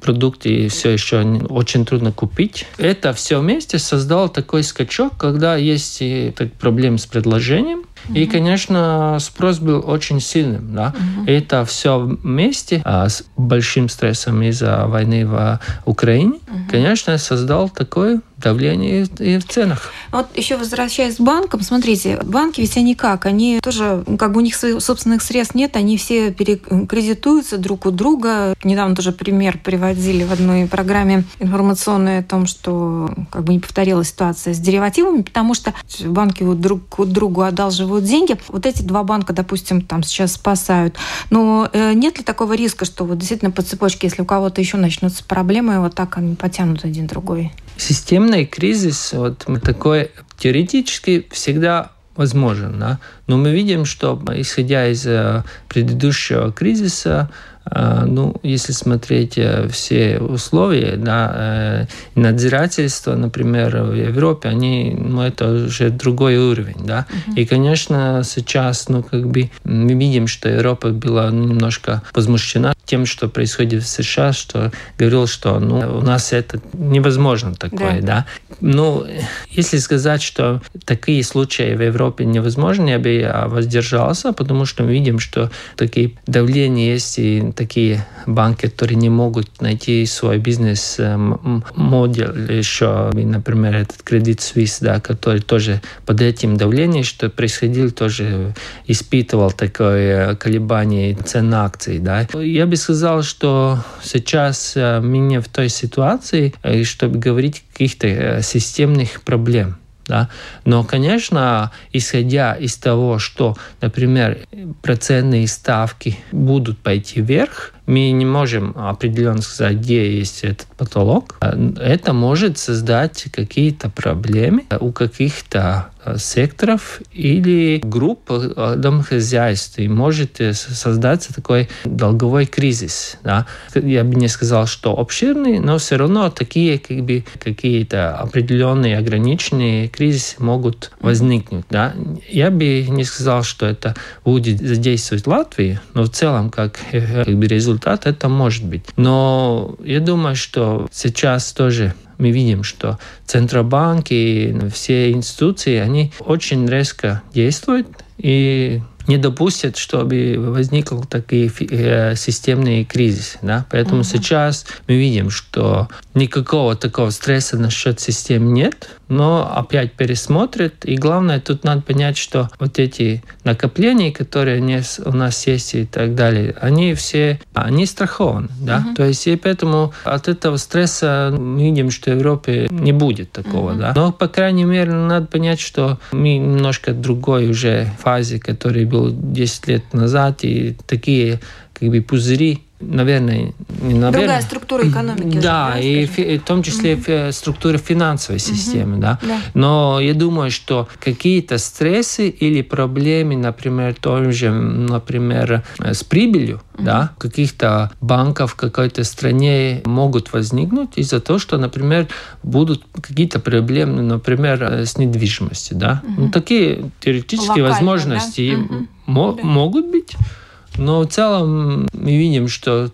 продукты 0.00 0.68
все 0.68 0.90
еще 0.90 1.22
очень 1.48 1.84
трудно 1.84 2.12
купить. 2.12 2.66
Это 2.78 3.12
все 3.14 3.40
вместе 3.40 3.78
создало 3.78 4.28
такой 4.28 4.62
скачок, 4.62 5.16
когда 5.16 5.56
есть 5.56 6.00
так, 6.36 6.52
проблемы 6.52 6.98
с 6.98 7.06
предложением, 7.06 7.82
Угу. 8.08 8.18
И, 8.18 8.26
конечно, 8.26 9.18
спрос 9.20 9.58
был 9.58 9.82
очень 9.86 10.20
сильным. 10.20 10.74
Да? 10.74 10.94
Угу. 10.94 11.26
Это 11.26 11.64
все 11.64 11.98
вместе 11.98 12.82
а, 12.84 13.08
с 13.08 13.24
большим 13.36 13.88
стрессом 13.88 14.42
из-за 14.42 14.86
войны 14.86 15.26
в 15.26 15.60
Украине, 15.84 16.34
угу. 16.48 16.58
конечно, 16.70 17.16
создал 17.18 17.68
такой 17.68 18.20
давление 18.42 19.06
и 19.18 19.38
в 19.38 19.46
ценах. 19.46 19.92
Вот 20.10 20.36
еще 20.36 20.56
возвращаясь 20.56 21.16
к 21.16 21.20
банкам, 21.20 21.62
смотрите, 21.62 22.18
банки 22.22 22.60
ведь 22.60 22.76
они 22.76 22.94
как? 22.94 23.26
Они 23.26 23.60
тоже, 23.60 24.04
как 24.18 24.32
бы 24.32 24.40
у 24.40 24.44
них 24.44 24.54
своих 24.54 24.82
собственных 24.82 25.22
средств 25.22 25.54
нет, 25.54 25.76
они 25.76 25.96
все 25.96 26.32
перекредитуются 26.32 27.58
друг 27.58 27.86
у 27.86 27.90
друга. 27.90 28.54
Недавно 28.64 28.94
тоже 28.94 29.12
пример 29.12 29.58
приводили 29.58 30.24
в 30.24 30.32
одной 30.32 30.66
программе 30.66 31.24
информационной 31.38 32.18
о 32.18 32.22
том, 32.22 32.46
что 32.46 33.10
как 33.30 33.44
бы 33.44 33.52
не 33.52 33.60
повторилась 33.60 34.08
ситуация 34.08 34.54
с 34.54 34.58
деривативами, 34.58 35.22
потому 35.22 35.54
что 35.54 35.74
банки 36.04 36.42
вот 36.42 36.60
друг 36.60 36.98
у 36.98 37.04
другу 37.04 37.42
одалживают 37.42 38.04
деньги. 38.04 38.36
Вот 38.48 38.66
эти 38.66 38.82
два 38.82 39.02
банка, 39.02 39.32
допустим, 39.32 39.80
там 39.80 40.02
сейчас 40.02 40.32
спасают. 40.32 40.96
Но 41.30 41.68
э, 41.72 41.92
нет 41.94 42.18
ли 42.18 42.24
такого 42.24 42.54
риска, 42.54 42.84
что 42.84 43.04
вот 43.04 43.18
действительно 43.18 43.50
по 43.50 43.62
цепочке, 43.62 44.06
если 44.06 44.22
у 44.22 44.24
кого-то 44.24 44.60
еще 44.60 44.76
начнутся 44.76 45.24
проблемы, 45.24 45.80
вот 45.80 45.94
так 45.94 46.18
они 46.18 46.34
потянут 46.34 46.84
один 46.84 47.06
другой? 47.06 47.52
Системный 48.32 48.46
кризис, 48.46 49.12
вот 49.12 49.46
такой 49.62 50.10
теоретически 50.38 51.26
всегда 51.30 51.90
возможен, 52.16 52.78
да? 52.78 52.98
но 53.26 53.36
мы 53.36 53.52
видим, 53.52 53.84
что 53.84 54.18
исходя 54.36 54.88
из 54.88 55.06
э, 55.06 55.42
предыдущего 55.68 56.50
кризиса, 56.50 57.30
ну, 57.64 58.34
если 58.42 58.72
смотреть 58.72 59.38
э, 59.38 59.68
все 59.68 60.18
условия, 60.18 60.96
да, 60.96 61.86
надзирательство, 62.14 63.14
например, 63.14 63.76
в 63.82 63.94
Европе, 63.94 64.48
они, 64.48 64.94
ну, 64.98 65.22
это 65.22 65.66
уже 65.66 65.90
другой 65.90 66.36
уровень, 66.36 66.84
да. 66.84 67.06
Uh-huh. 67.08 67.34
И, 67.36 67.46
конечно, 67.46 68.22
сейчас, 68.24 68.88
ну, 68.88 69.02
как 69.02 69.26
бы 69.28 69.50
мы 69.64 69.94
видим, 69.94 70.26
что 70.26 70.48
Европа 70.48 70.88
была 70.88 71.30
немножко 71.30 72.02
возмущена 72.14 72.74
тем, 72.84 73.06
что 73.06 73.28
происходит 73.28 73.82
в 73.82 73.88
США, 73.88 74.32
что 74.32 74.72
говорил, 74.98 75.26
что 75.26 75.58
ну, 75.60 75.98
у 75.98 76.02
нас 76.02 76.32
это 76.32 76.60
невозможно 76.72 77.54
такое, 77.54 78.00
да. 78.00 78.26
да. 78.50 78.56
Ну, 78.60 79.06
если 79.50 79.78
сказать, 79.78 80.22
что 80.22 80.60
такие 80.84 81.22
случаи 81.24 81.74
в 81.74 81.82
Европе 81.82 82.24
невозможны, 82.24 82.90
я 82.90 82.98
бы 82.98 83.30
воздержался, 83.46 84.32
потому 84.32 84.66
что 84.66 84.82
мы 84.82 84.92
видим, 84.92 85.20
что 85.20 85.50
такие 85.76 86.12
давления 86.26 86.92
есть 86.92 87.18
и 87.18 87.51
такие 87.52 88.06
банки, 88.26 88.66
которые 88.66 88.96
не 88.96 89.10
могут 89.10 89.60
найти 89.60 90.04
свой 90.06 90.38
бизнес-модель 90.38 92.52
еще, 92.52 93.10
например, 93.12 93.76
этот 93.76 94.02
кредит 94.02 94.40
Suisse, 94.40 94.78
да, 94.80 95.00
который 95.00 95.40
тоже 95.40 95.80
под 96.06 96.20
этим 96.20 96.56
давлением, 96.56 97.04
что 97.04 97.30
происходило, 97.30 97.90
тоже 97.90 98.54
испытывал 98.86 99.52
такое 99.52 100.34
колебание 100.36 101.14
цен 101.14 101.52
акций, 101.54 101.98
да. 101.98 102.26
Я 102.34 102.66
бы 102.66 102.76
сказал, 102.76 103.22
что 103.22 103.78
сейчас 104.02 104.74
э, 104.76 105.00
мы 105.00 105.18
не 105.18 105.40
в 105.40 105.48
той 105.48 105.68
ситуации, 105.68 106.54
э, 106.62 106.84
чтобы 106.84 107.18
говорить 107.18 107.64
каких-то 107.72 108.06
э, 108.06 108.42
системных 108.42 109.22
проблем. 109.22 109.76
Да? 110.06 110.28
Но, 110.64 110.84
конечно, 110.84 111.70
исходя 111.92 112.54
из 112.54 112.76
того, 112.76 113.18
что, 113.18 113.56
например, 113.80 114.38
процентные 114.82 115.46
ставки 115.46 116.18
будут 116.32 116.78
пойти 116.78 117.20
вверх, 117.20 117.72
мы 117.86 118.10
не 118.10 118.24
можем 118.24 118.74
определенно 118.76 119.42
сказать, 119.42 119.78
где 119.78 120.18
есть 120.18 120.44
этот 120.44 120.68
потолок. 120.76 121.36
Это 121.40 122.12
может 122.12 122.58
создать 122.58 123.26
какие-то 123.32 123.90
проблемы 123.90 124.64
у 124.80 124.92
каких-то 124.92 125.88
э, 125.88 125.91
секторов 126.16 127.00
или 127.12 127.80
групп 127.82 128.30
э, 128.30 128.74
домохозяйств. 128.76 129.78
И 129.78 129.88
может 129.88 130.40
э, 130.40 130.52
создаться 130.52 131.34
такой 131.34 131.68
долговой 131.84 132.46
кризис. 132.46 133.18
Да? 133.22 133.46
Я 133.74 134.04
бы 134.04 134.14
не 134.14 134.28
сказал, 134.28 134.66
что 134.66 134.98
обширный, 134.98 135.58
но 135.58 135.78
все 135.78 135.96
равно 135.96 136.30
такие 136.30 136.78
как 136.78 137.02
бы, 137.02 137.24
какие-то 137.38 138.16
определенные 138.16 138.98
ограниченные 138.98 139.88
кризисы 139.88 140.42
могут 140.42 140.92
возникнуть. 141.00 141.64
Да? 141.70 141.94
Я 142.28 142.50
бы 142.50 142.86
не 142.88 143.04
сказал, 143.04 143.42
что 143.42 143.66
это 143.66 143.94
будет 144.24 144.60
задействовать 144.60 145.26
Латвию, 145.26 145.80
но 145.94 146.04
в 146.04 146.10
целом 146.10 146.50
как, 146.50 146.78
как 146.90 147.34
бы 147.34 147.46
результат 147.46 148.06
это 148.06 148.28
может 148.28 148.64
быть. 148.64 148.84
Но 148.96 149.76
я 149.84 150.00
думаю, 150.00 150.36
что 150.36 150.88
сейчас 150.90 151.52
тоже 151.52 151.94
мы 152.22 152.30
видим, 152.30 152.62
что 152.62 152.98
Центробанк 153.26 154.06
и 154.10 154.56
все 154.72 155.10
институции, 155.10 155.76
они 155.76 156.12
очень 156.20 156.66
резко 156.68 157.22
действуют, 157.34 157.88
и 158.16 158.80
не 159.06 159.18
допустят, 159.18 159.76
чтобы 159.76 160.36
возникл 160.38 161.02
такие 161.02 161.50
э, 161.70 162.14
системные 162.16 162.84
кризисы. 162.84 163.38
Да? 163.42 163.66
Поэтому 163.70 164.00
угу. 164.00 164.04
сейчас 164.04 164.66
мы 164.88 164.96
видим, 164.96 165.30
что 165.30 165.88
никакого 166.14 166.76
такого 166.76 167.10
стресса 167.10 167.56
насчет 167.58 168.00
систем 168.00 168.52
нет, 168.52 168.90
но 169.08 169.50
опять 169.54 169.92
пересмотрят. 169.92 170.84
И 170.84 170.96
главное, 170.96 171.40
тут 171.40 171.64
надо 171.64 171.82
понять, 171.82 172.16
что 172.16 172.48
вот 172.58 172.78
эти 172.78 173.22
накопления, 173.44 174.12
которые 174.12 174.62
у 175.04 175.12
нас 175.12 175.46
есть 175.46 175.74
и 175.74 175.84
так 175.84 176.14
далее, 176.14 176.54
они 176.60 176.94
все, 176.94 177.40
они 177.52 177.86
страхованы. 177.86 178.48
Да? 178.60 178.78
Угу. 178.78 178.94
То 178.94 179.04
есть 179.04 179.26
и 179.26 179.36
поэтому 179.36 179.92
от 180.04 180.28
этого 180.28 180.56
стресса 180.56 181.34
мы 181.36 181.62
видим, 181.62 181.90
что 181.90 182.10
в 182.10 182.18
Европе 182.18 182.68
не 182.70 182.92
будет 182.92 183.32
такого. 183.32 183.72
Угу. 183.72 183.80
Да? 183.80 183.92
Но, 183.94 184.12
по 184.12 184.28
крайней 184.28 184.64
мере, 184.64 184.92
надо 184.92 185.26
понять, 185.26 185.60
что 185.60 185.98
мы 186.12 186.38
немножко 186.38 186.92
другой 186.92 187.50
уже 187.50 187.90
фазе, 188.02 188.38
который 188.38 188.84
был 188.92 189.10
10 189.12 189.68
лет 189.68 189.94
назад, 189.94 190.44
и 190.44 190.76
такие 190.86 191.40
как 191.72 191.88
бы 191.88 192.00
пузыри 192.00 192.60
наверное, 192.82 193.52
не 193.80 193.94
наверное. 193.94 194.10
Другая 194.12 194.42
структура 194.42 194.88
экономики. 194.88 195.38
Да, 195.38 195.78
и, 195.78 196.04
и 196.04 196.38
в 196.38 196.42
том 196.42 196.62
числе 196.62 196.94
mm-hmm. 196.94 197.32
структура 197.32 197.78
финансовой 197.78 198.38
системы, 198.38 198.96
mm-hmm. 198.96 199.00
да. 199.00 199.18
да. 199.22 199.38
Но 199.54 200.00
я 200.00 200.14
думаю, 200.14 200.50
что 200.50 200.88
какие-то 200.98 201.58
стрессы 201.58 202.28
или 202.28 202.62
проблемы, 202.62 203.36
например, 203.36 203.94
том 203.94 204.32
же, 204.32 204.50
например, 204.50 205.62
с 205.78 206.04
прибылью, 206.04 206.60
mm-hmm. 206.74 206.84
да, 206.84 207.10
каких-то 207.18 207.90
банков 208.00 208.52
в 208.52 208.54
какой-то 208.56 209.04
стране 209.04 209.82
могут 209.84 210.32
возникнуть 210.32 210.90
из-за 210.96 211.20
того, 211.20 211.38
что, 211.38 211.58
например, 211.58 212.08
будут 212.42 212.84
какие-то 213.00 213.38
проблемы, 213.40 214.02
например, 214.02 214.62
с 214.62 214.98
недвижимостью, 214.98 215.76
да. 215.76 216.02
Mm-hmm. 216.04 216.14
Ну, 216.18 216.30
такие 216.30 216.90
теоретические 217.00 217.64
Локально, 217.64 217.70
возможности 217.70 218.56
да? 218.56 218.76
мо- 219.06 219.32
да. 219.32 219.42
могут 219.42 219.90
быть. 219.90 220.12
Но 220.76 221.00
в 221.00 221.06
целом 221.06 221.88
мы 221.92 222.16
видим, 222.16 222.48
что 222.48 222.90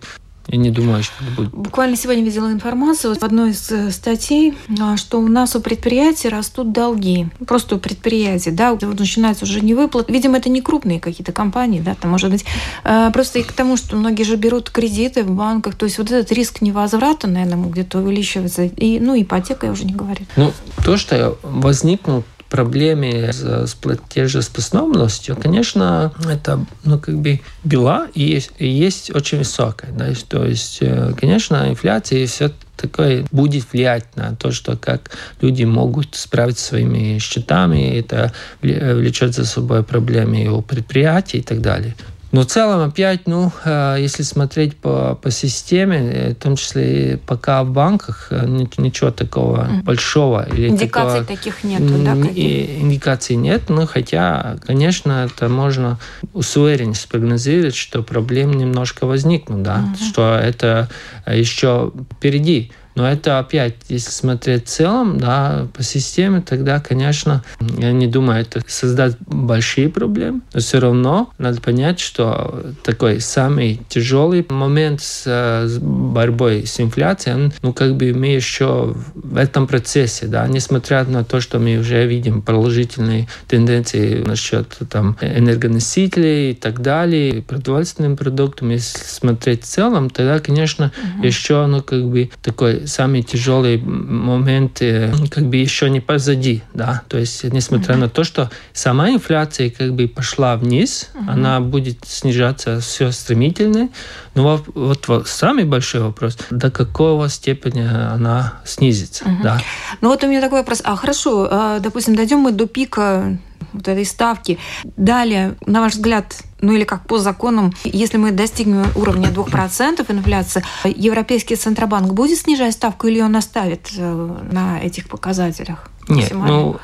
я 0.51 0.57
не 0.57 0.71
думаю, 0.71 1.03
что 1.03 1.13
это 1.23 1.31
будет. 1.35 1.51
Буквально 1.51 1.95
сегодня 1.95 2.23
видела 2.23 2.51
информацию 2.51 3.13
в 3.13 3.23
одной 3.23 3.51
из 3.51 3.71
э, 3.71 3.91
статей, 3.91 4.55
а, 4.79 4.97
что 4.97 5.19
у 5.19 5.27
нас 5.27 5.55
у 5.55 5.61
предприятий 5.61 6.27
растут 6.27 6.71
долги. 6.71 7.27
Просто 7.45 7.75
у 7.75 7.79
предприятий, 7.79 8.49
да, 8.49 8.73
вот 8.73 8.99
начинается 8.99 9.45
уже 9.45 9.61
не 9.61 9.75
выплат. 9.75 10.09
Видимо, 10.09 10.37
это 10.37 10.49
не 10.49 10.61
крупные 10.61 10.99
какие-то 10.99 11.33
компании, 11.33 11.81
да, 11.81 11.93
там 11.93 12.09
может 12.09 12.31
быть. 12.31 12.45
А, 12.83 13.11
просто 13.11 13.39
и 13.39 13.43
к 13.43 13.51
тому, 13.51 13.77
что 13.77 13.95
многие 13.95 14.23
же 14.23 14.37
берут 14.37 14.71
кредиты 14.71 15.23
в 15.23 15.29
банках, 15.29 15.75
то 15.75 15.85
есть 15.85 15.99
вот 15.99 16.09
этот 16.09 16.31
риск 16.31 16.61
невозврата, 16.61 17.27
наверное, 17.27 17.69
где-то 17.69 17.99
увеличивается. 17.99 18.63
И, 18.63 18.99
ну, 18.99 19.21
ипотека 19.21 19.67
я 19.67 19.71
уже 19.71 19.85
не 19.85 19.93
говорю. 19.93 20.25
Ну, 20.35 20.51
то, 20.83 20.97
что 20.97 21.37
возникнут 21.43 22.25
проблеме 22.49 23.31
с 23.31 23.73
платежеспособностью, 23.75 25.35
конечно, 25.35 26.11
это, 26.29 26.65
ну, 26.83 26.99
как 26.99 27.19
бы 27.19 27.41
бела 27.63 28.07
и 28.13 28.23
есть, 28.23 28.51
и 28.57 28.67
есть 28.67 29.13
очень 29.15 29.37
высокая. 29.37 29.91
Да? 29.91 30.07
То 30.27 30.45
есть, 30.45 30.79
э, 30.81 31.13
конечно, 31.19 31.69
инфляция 31.69 32.19
и 32.19 32.25
все 32.25 32.51
такое 32.75 33.25
будет 33.31 33.71
влиять 33.71 34.15
на 34.15 34.35
то, 34.35 34.51
что 34.51 34.77
как 34.77 35.11
люди 35.41 35.63
могут 35.63 36.15
справиться 36.15 36.65
своими 36.65 37.19
счетами, 37.19 37.97
это 37.99 38.33
влечет 38.61 39.35
за 39.35 39.45
собой 39.45 39.83
проблемы 39.83 40.47
у 40.47 40.61
предприятий 40.61 41.39
и 41.39 41.43
так 41.43 41.61
далее. 41.61 41.95
Но 42.31 42.41
в 42.41 42.45
целом 42.45 42.87
опять, 42.87 43.27
ну, 43.27 43.51
э, 43.65 43.97
если 43.99 44.23
смотреть 44.23 44.77
по, 44.77 45.15
по 45.15 45.31
системе, 45.31 45.97
э, 45.97 46.31
в 46.31 46.35
том 46.35 46.55
числе 46.55 47.13
и 47.13 47.15
пока 47.15 47.63
в 47.63 47.71
банках, 47.71 48.27
э, 48.29 48.45
ничего 48.77 49.11
такого 49.11 49.67
mm. 49.67 49.83
большого. 49.83 50.47
Или 50.53 50.67
Индикаций 50.67 51.21
такого, 51.21 51.37
таких 51.37 51.63
нет, 51.63 52.03
да? 52.03 52.15
И, 52.29 52.79
индикаций 52.79 53.35
нет, 53.35 53.69
но 53.69 53.87
хотя, 53.87 54.57
конечно, 54.65 55.25
это 55.25 55.49
можно 55.49 55.97
с 56.39 56.55
уверенностью 56.55 57.07
спрогнозировать, 57.07 57.75
что 57.75 58.03
проблем 58.03 58.53
немножко 58.53 59.05
возникнут, 59.07 59.63
да, 59.63 59.77
mm-hmm. 59.77 60.09
что 60.09 60.35
это 60.35 60.89
еще 61.25 61.91
впереди. 62.13 62.71
Но 62.99 63.09
это 63.09 63.39
опять, 63.39 63.75
если 63.87 64.11
смотреть 64.11 64.65
в 64.65 64.67
целом, 64.67 65.19
да, 65.19 65.69
по 65.73 65.83
системе, 65.83 66.43
тогда, 66.45 66.81
конечно, 66.81 67.45
я 67.77 67.93
не 67.93 68.07
думаю, 68.07 68.41
это 68.41 68.61
создаст 68.67 69.15
большие 69.21 69.87
проблемы. 69.87 70.41
Но 70.53 70.59
все 70.59 70.79
равно 70.79 71.29
надо 71.37 71.61
понять, 71.61 72.01
что 72.01 72.73
такой 72.83 73.21
самый 73.21 73.79
тяжелый 73.87 74.45
момент 74.49 74.99
с, 74.99 75.23
с 75.23 75.79
борьбой 75.79 76.65
с 76.65 76.81
инфляцией, 76.81 77.35
он, 77.37 77.53
ну, 77.61 77.71
как 77.71 77.95
бы 77.95 78.13
мы 78.13 78.27
еще 78.33 78.93
в 79.15 79.37
этом 79.37 79.65
процессе, 79.65 80.25
да, 80.25 80.45
несмотря 80.47 81.05
на 81.05 81.23
то, 81.23 81.39
что 81.39 81.57
мы 81.57 81.77
уже 81.77 82.05
видим 82.05 82.41
положительные 82.41 83.29
тенденции 83.47 84.21
насчет 84.25 84.77
там 84.89 85.15
энергоносителей 85.21 86.51
и 86.51 86.53
так 86.53 86.81
далее, 86.81 87.43
продовольственным 87.43 88.17
продуктам, 88.17 88.71
если 88.71 88.99
смотреть 89.05 89.63
в 89.63 89.67
целом, 89.67 90.09
тогда, 90.09 90.39
конечно, 90.39 90.91
угу. 91.15 91.25
еще, 91.25 91.65
ну, 91.65 91.81
как 91.81 92.03
бы 92.09 92.29
такой 92.41 92.88
самые 92.89 93.23
тяжелые 93.23 93.77
моменты 93.77 95.13
как 95.29 95.45
бы 95.45 95.57
еще 95.57 95.89
не 95.89 95.99
позади, 95.99 96.63
да, 96.73 97.03
то 97.07 97.17
есть 97.17 97.43
несмотря 97.45 97.95
mm-hmm. 97.95 97.99
на 97.99 98.09
то, 98.09 98.23
что 98.23 98.49
сама 98.73 99.09
инфляция 99.11 99.69
как 99.69 99.93
бы 99.93 100.07
пошла 100.07 100.57
вниз, 100.57 101.09
mm-hmm. 101.13 101.29
она 101.29 101.59
будет 101.59 101.99
снижаться 102.05 102.79
все 102.81 103.11
стремительно, 103.11 103.89
но 104.35 104.61
вот, 104.73 105.07
вот 105.07 105.27
самый 105.27 105.65
большой 105.65 106.01
вопрос, 106.01 106.37
до 106.49 106.71
какого 106.71 107.29
степени 107.29 107.87
она 107.87 108.55
снизится, 108.65 109.25
mm-hmm. 109.25 109.43
да. 109.43 109.61
Ну 110.01 110.09
вот 110.09 110.23
у 110.23 110.27
меня 110.27 110.41
такой 110.41 110.59
вопрос, 110.59 110.81
а 110.83 110.95
хорошо, 110.95 111.47
а, 111.49 111.79
допустим, 111.79 112.15
дойдем 112.15 112.39
мы 112.39 112.51
до 112.51 112.67
пика 112.67 113.37
вот 113.73 113.87
этой 113.87 114.05
ставки. 114.05 114.57
Далее, 114.97 115.55
на 115.65 115.81
ваш 115.81 115.93
взгляд, 115.93 116.35
ну 116.61 116.73
или 116.73 116.83
как 116.83 117.05
по 117.05 117.17
законам, 117.17 117.73
если 117.83 118.17
мы 118.17 118.31
достигнем 118.31 118.85
уровня 118.95 119.29
2% 119.35 120.05
инфляции, 120.11 120.63
Европейский 120.83 121.55
Центробанк 121.55 122.13
будет 122.13 122.39
снижать 122.39 122.73
ставку 122.73 123.07
или 123.07 123.21
он 123.21 123.35
оставит 123.35 123.89
э, 123.97 124.37
на 124.51 124.79
этих 124.79 125.07
показателях? 125.07 125.89
Нет, 126.07 126.31
ну, 126.33 126.79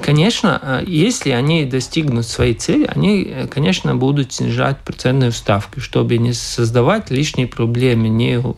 Конечно, 0.00 0.82
если 0.86 1.30
они 1.30 1.64
достигнут 1.64 2.26
своей 2.26 2.54
цели, 2.54 2.88
они, 2.94 3.48
конечно, 3.50 3.96
будут 3.96 4.32
снижать 4.32 4.78
процентную 4.78 5.32
ставку, 5.32 5.80
чтобы 5.80 6.18
не 6.18 6.32
создавать 6.32 7.10
лишние 7.10 7.48
проблемы 7.48 8.08
ни 8.08 8.36
у, 8.36 8.56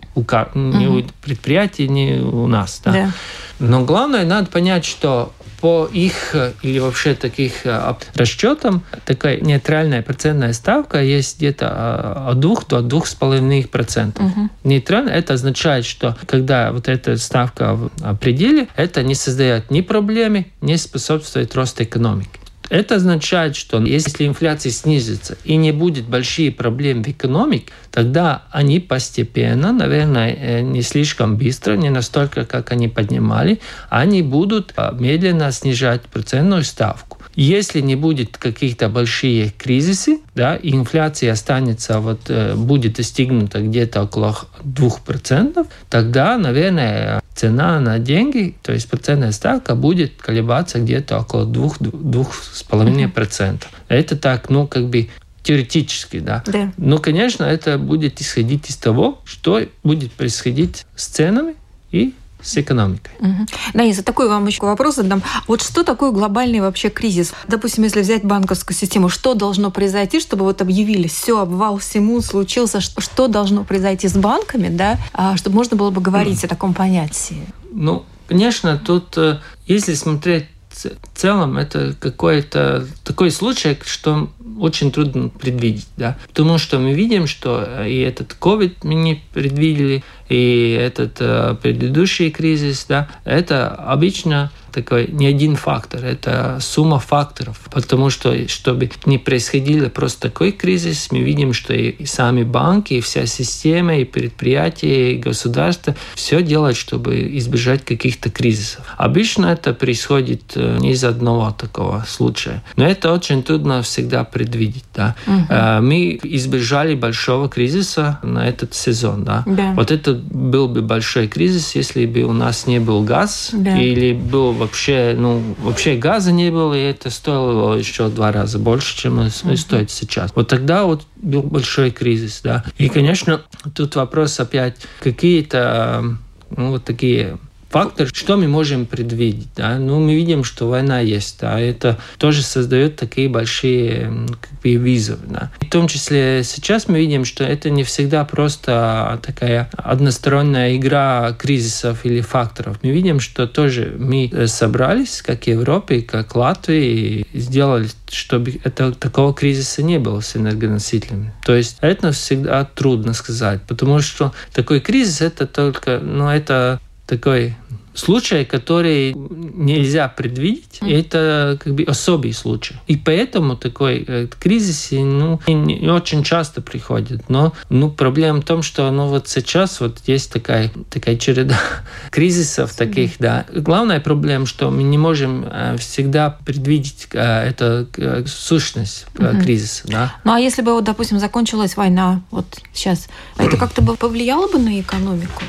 ни 0.55 0.87
у 0.87 1.03
предприятий, 1.23 1.89
ни 1.89 2.19
у 2.19 2.47
нас. 2.47 2.83
Да? 2.85 2.93
Да. 2.93 3.13
Но 3.59 3.85
главное, 3.85 4.27
надо 4.27 4.51
понять, 4.51 4.85
что 4.85 5.33
по 5.65 5.89
их 5.91 6.35
э, 6.35 6.53
или 6.61 6.79
вообще 6.79 7.15
таких 7.15 7.65
э, 7.65 7.95
расчетам 8.17 8.83
такая 9.07 9.41
нейтральная 9.41 10.03
процентная 10.03 10.53
ставка 10.53 11.03
есть 11.03 11.39
где-то 11.39 11.65
э, 11.65 12.31
от 12.33 12.39
2 12.41 12.55
до 12.69 12.81
2,5 12.81 13.69
процентов. 13.69 14.27
Угу. 14.27 14.51
Нейтрально 14.65 15.09
это 15.09 15.33
означает, 15.33 15.87
что 15.87 16.19
когда 16.27 16.71
вот 16.71 16.87
эта 16.89 17.17
ставка 17.17 17.77
в 17.77 18.17
пределе, 18.17 18.69
это 18.77 19.03
не 19.03 19.15
создает 19.15 19.71
ни 19.71 19.81
проблемы, 19.81 20.49
не 20.61 20.77
способствует 20.77 21.55
росту 21.55 21.85
экономики. 21.85 22.44
Это 22.71 22.97
означает, 22.97 23.57
что 23.57 23.81
если 23.83 24.27
инфляция 24.27 24.73
снизится 24.73 25.37
и 25.45 25.57
не 25.57 25.73
будет 25.73 26.05
больших 26.07 26.57
проблем 26.57 27.03
в 27.03 27.09
экономике, 27.09 27.73
тогда 27.91 28.45
они 28.51 28.81
постепенно, 28.81 29.73
наверное, 29.73 30.35
э, 30.35 30.61
не 30.61 30.83
слишком 30.83 31.37
быстро, 31.37 31.75
не 31.75 31.91
настолько, 31.91 32.45
как 32.45 32.73
они 32.73 32.89
поднимали, 32.89 33.61
они 33.91 34.23
будут 34.23 34.73
а, 34.77 34.93
медленно 34.93 35.53
снижать 35.53 36.03
процентную 36.03 36.65
ставку. 36.65 37.19
Если 37.37 37.81
не 37.81 37.97
будет 37.97 38.37
каких-то 38.37 38.89
больших 38.89 39.57
кризисов, 39.57 40.19
да, 40.35 40.55
и 40.55 40.73
инфляция 40.73 41.33
останется, 41.33 41.99
вот, 41.99 42.23
э, 42.29 42.55
будет 42.55 42.95
достигнута 42.95 43.61
где-то 43.61 44.05
около 44.05 44.39
2%, 44.63 45.67
тогда, 45.91 46.39
наверное, 46.39 47.21
цена 47.35 47.81
на 47.81 47.99
деньги, 47.99 48.55
то 48.63 48.73
есть 48.73 48.89
процентная 48.89 49.33
ставка 49.33 49.75
будет 49.75 50.21
колебаться 50.21 50.79
где-то 50.79 51.19
около 51.19 51.47
2-2,5%. 51.47 53.63
Это 53.89 54.17
так, 54.17 54.51
ну, 54.51 54.67
как 54.67 54.89
бы 54.89 55.09
теоретически, 55.43 56.21
да. 56.21 56.43
да. 56.47 56.73
Но, 56.77 56.99
конечно, 56.99 57.45
это 57.45 57.79
будет 57.79 58.21
исходить 58.21 58.71
из 58.71 58.77
того, 58.77 59.21
что 59.25 59.61
будет 59.83 60.13
происходить 60.13 60.87
с 60.97 61.07
ценами 61.07 61.55
и 61.91 62.15
с 62.45 62.57
экономикой. 62.57 63.11
Угу. 63.19 63.47
Наиза, 63.73 64.05
такой 64.05 64.29
вам 64.29 64.47
еще 64.47 64.63
вопрос 64.63 64.97
задам. 64.97 65.23
Вот 65.49 65.63
что 65.63 65.83
такое 65.83 66.11
глобальный 66.13 66.61
вообще 66.61 66.91
кризис? 66.91 67.33
Допустим, 67.49 67.85
если 67.85 68.03
взять 68.03 68.25
банковскую 68.25 68.77
систему, 68.77 69.09
что 69.09 69.35
должно 69.35 69.71
произойти, 69.71 70.21
чтобы 70.21 70.45
вот 70.45 70.61
объявили, 70.61 71.09
все, 71.09 71.41
обвал 71.41 71.79
всему 71.79 72.21
случился, 72.21 72.81
что 72.81 73.29
должно 73.29 73.65
произойти 73.65 74.09
с 74.09 74.15
банками, 74.15 74.69
да, 74.69 74.99
а, 75.13 75.37
чтобы 75.37 75.57
можно 75.57 75.77
было 75.77 75.91
бы 75.91 76.01
говорить 76.01 76.43
mm. 76.43 76.45
о 76.47 76.49
таком 76.49 76.75
понятии? 76.75 77.47
Ну, 77.73 78.05
конечно, 78.29 78.79
тут, 78.79 79.17
э, 79.17 79.41
если 79.67 79.95
смотреть 79.95 80.47
в 80.75 81.19
целом 81.19 81.57
это 81.57 81.95
какой-то 81.99 82.87
такой 83.05 83.31
случай, 83.31 83.79
что 83.85 84.31
очень 84.59 84.93
трудно 84.93 85.29
предвидеть, 85.29 85.87
да, 85.97 86.17
потому 86.29 86.59
что 86.59 86.79
мы 86.79 86.93
видим, 86.93 87.27
что 87.27 87.65
э, 87.67 87.91
и 87.91 88.01
этот 88.01 88.37
COVID 88.39 88.77
мы 88.83 88.95
не 88.95 89.23
предвидели, 89.33 90.05
и 90.29 90.79
этот 90.81 91.17
э, 91.21 91.57
предыдущий 91.61 92.31
кризис, 92.31 92.87
да, 92.89 93.09
это 93.25 93.69
обычно 93.69 94.51
такой 94.75 95.09
не 95.09 95.27
один 95.27 95.57
фактор, 95.57 96.05
это 96.05 96.59
сумма 96.61 96.99
факторов. 96.99 97.61
Потому 97.71 98.11
что, 98.11 98.49
чтобы 98.49 98.91
не 99.07 99.19
происходило 99.19 99.89
просто 99.89 100.23
такой 100.23 100.53
кризис, 100.53 101.09
мы 101.11 101.21
видим, 101.21 101.53
что 101.53 101.73
и, 101.73 102.05
сами 102.07 102.43
банки, 102.43 102.95
и 102.95 103.01
вся 103.01 103.27
система, 103.27 103.97
и 103.97 104.05
предприятия, 104.05 105.13
и 105.13 105.19
государство 105.19 105.95
все 106.15 106.43
делают, 106.43 106.77
чтобы 106.77 107.37
избежать 107.39 107.85
каких-то 107.85 108.31
кризисов. 108.31 108.85
Обычно 108.97 109.47
это 109.47 109.73
происходит 109.75 110.53
э, 110.57 110.79
не 110.81 110.93
из 110.93 111.05
одного 111.05 111.51
такого 111.53 112.05
случая. 112.09 112.63
Но 112.77 112.85
это 112.85 113.13
очень 113.13 113.43
трудно 113.43 113.83
всегда 113.83 114.25
предвидеть. 114.25 114.85
Да? 114.95 115.15
Угу. 115.27 115.83
Мы 115.83 116.19
избежали 116.23 116.95
большого 116.95 117.49
кризиса 117.49 118.19
на 118.23 118.49
этот 118.49 118.75
сезон. 118.75 119.25
Да? 119.25 119.45
Да. 119.47 119.73
Вот 119.77 119.91
это 119.91 120.15
был 120.15 120.69
бы 120.69 120.83
большой 120.83 121.29
кризис, 121.29 121.75
если 121.75 122.07
бы 122.07 122.23
у 122.23 122.33
нас 122.33 122.67
не 122.67 122.81
был 122.81 123.03
газ 123.03 123.51
да. 123.53 123.79
или 123.79 124.13
был 124.13 124.53
вообще, 124.65 125.15
ну, 125.17 125.55
вообще 125.59 125.97
газа 125.97 126.33
не 126.33 126.51
было, 126.51 126.75
и 126.75 126.83
это 126.83 127.11
стоило 127.11 127.75
еще 127.75 128.09
два 128.09 128.33
раза 128.33 128.59
больше, 128.59 128.97
чем 128.97 129.21
mm-hmm. 129.21 129.57
стоит 129.57 129.91
сейчас. 129.91 130.33
Вот 130.35 130.49
тогда 130.49 130.85
вот 130.85 131.07
был 131.17 131.43
большой 131.43 131.91
кризис, 131.91 132.41
да. 132.43 132.65
И, 132.79 132.89
конечно, 132.89 133.43
тут 133.75 133.97
вопрос 133.97 134.41
опять, 134.41 134.77
какие-то 135.01 136.17
ну, 136.57 136.71
вот 136.71 136.85
такие 136.85 137.39
фактор, 137.75 138.09
что 138.13 138.37
мы 138.37 138.47
можем 138.47 138.87
предвидеть. 138.87 139.49
Да? 139.57 139.79
Ну, 139.79 139.99
мы 139.99 140.15
видим, 140.15 140.45
что 140.45 140.69
война 140.69 141.01
есть, 141.01 141.39
да, 141.41 141.59
это 141.59 141.99
тоже 142.19 142.43
создает 142.43 142.95
такие 142.95 143.29
большие 143.29 144.29
как 144.41 144.53
бы, 144.61 144.75
визовы. 144.77 145.27
Да? 145.27 145.51
В 145.61 145.71
том 145.71 145.89
числе 145.89 146.45
сейчас 146.45 146.87
мы 146.87 147.01
видим, 147.01 147.25
что 147.25 147.43
это 147.43 147.71
не 147.71 147.83
всегда 147.83 148.25
просто 148.25 149.19
такая 149.23 149.69
односторонняя 149.77 150.77
игра 150.77 151.35
кризисов 151.37 152.05
или 152.05 152.21
факторов. 152.21 152.79
Мы 152.85 152.91
видим, 152.91 153.19
что 153.19 153.49
тоже 153.49 153.93
мы 153.99 154.31
собрались, 154.47 155.21
как 155.21 155.49
Европе, 155.49 156.01
как 156.03 156.37
Латвии, 156.37 157.27
и 157.33 157.41
сделали, 157.41 157.89
чтобы 158.09 158.61
это, 158.63 158.93
такого 158.93 159.35
кризиса 159.35 159.83
не 159.83 159.99
было 159.99 160.21
с 160.21 160.37
энергоносителями. 160.37 161.35
То 161.45 161.57
есть 161.57 161.79
это 161.81 162.13
всегда 162.13 162.65
трудно 162.65 163.15
сказать, 163.15 163.63
потому 163.67 164.01
что 164.01 164.33
такой 164.53 164.79
кризис 164.79 165.21
это 165.21 165.49
только, 165.49 165.99
ну, 165.99 166.29
это 166.29 166.81
такой 167.07 167.55
случай, 167.95 168.45
который 168.45 169.15
нельзя 169.15 170.09
предвидеть, 170.09 170.79
это 170.81 171.59
как 171.63 171.75
бы 171.75 171.85
особый 171.85 172.33
случай. 172.33 172.75
И 172.87 172.97
поэтому 172.97 173.57
такой 173.57 174.05
э, 174.07 174.27
кризис 174.39 174.89
ну, 174.91 175.41
не, 175.47 175.89
очень 175.89 176.25
часто 176.25 176.61
приходит. 176.61 177.29
Но 177.29 177.53
ну, 177.69 177.91
проблема 177.91 178.41
в 178.41 178.45
том, 178.45 178.63
что 178.63 178.91
ну, 178.91 179.07
вот 179.07 179.29
сейчас 179.29 179.81
вот 179.81 179.99
есть 180.07 180.33
такая, 180.33 180.71
такая 180.91 181.17
череда 181.17 181.59
кризисов 182.11 182.75
таких, 182.75 183.13
да. 183.19 183.47
Главная 183.55 184.01
проблема, 184.01 184.47
что 184.47 184.71
мы 184.71 184.83
не 184.83 184.99
можем 184.99 185.47
э, 185.51 185.77
всегда 185.79 186.31
предвидеть 186.45 187.09
э, 187.13 187.49
эту 187.51 187.87
сущность 188.27 189.07
mm-hmm. 189.15 189.43
кризиса. 189.43 189.83
Да. 189.87 190.15
Ну 190.25 190.33
а 190.33 190.41
если 190.41 190.63
бы, 190.63 190.73
вот, 190.75 190.85
допустим, 190.85 191.19
закончилась 191.19 191.77
война 191.77 192.23
вот 192.31 192.47
сейчас, 192.73 193.09
это 193.37 193.57
как-то 193.57 193.83
бы 193.83 193.97
повлияло 193.97 194.49
бы 194.49 194.59
на 194.59 194.81
экономику? 194.81 195.43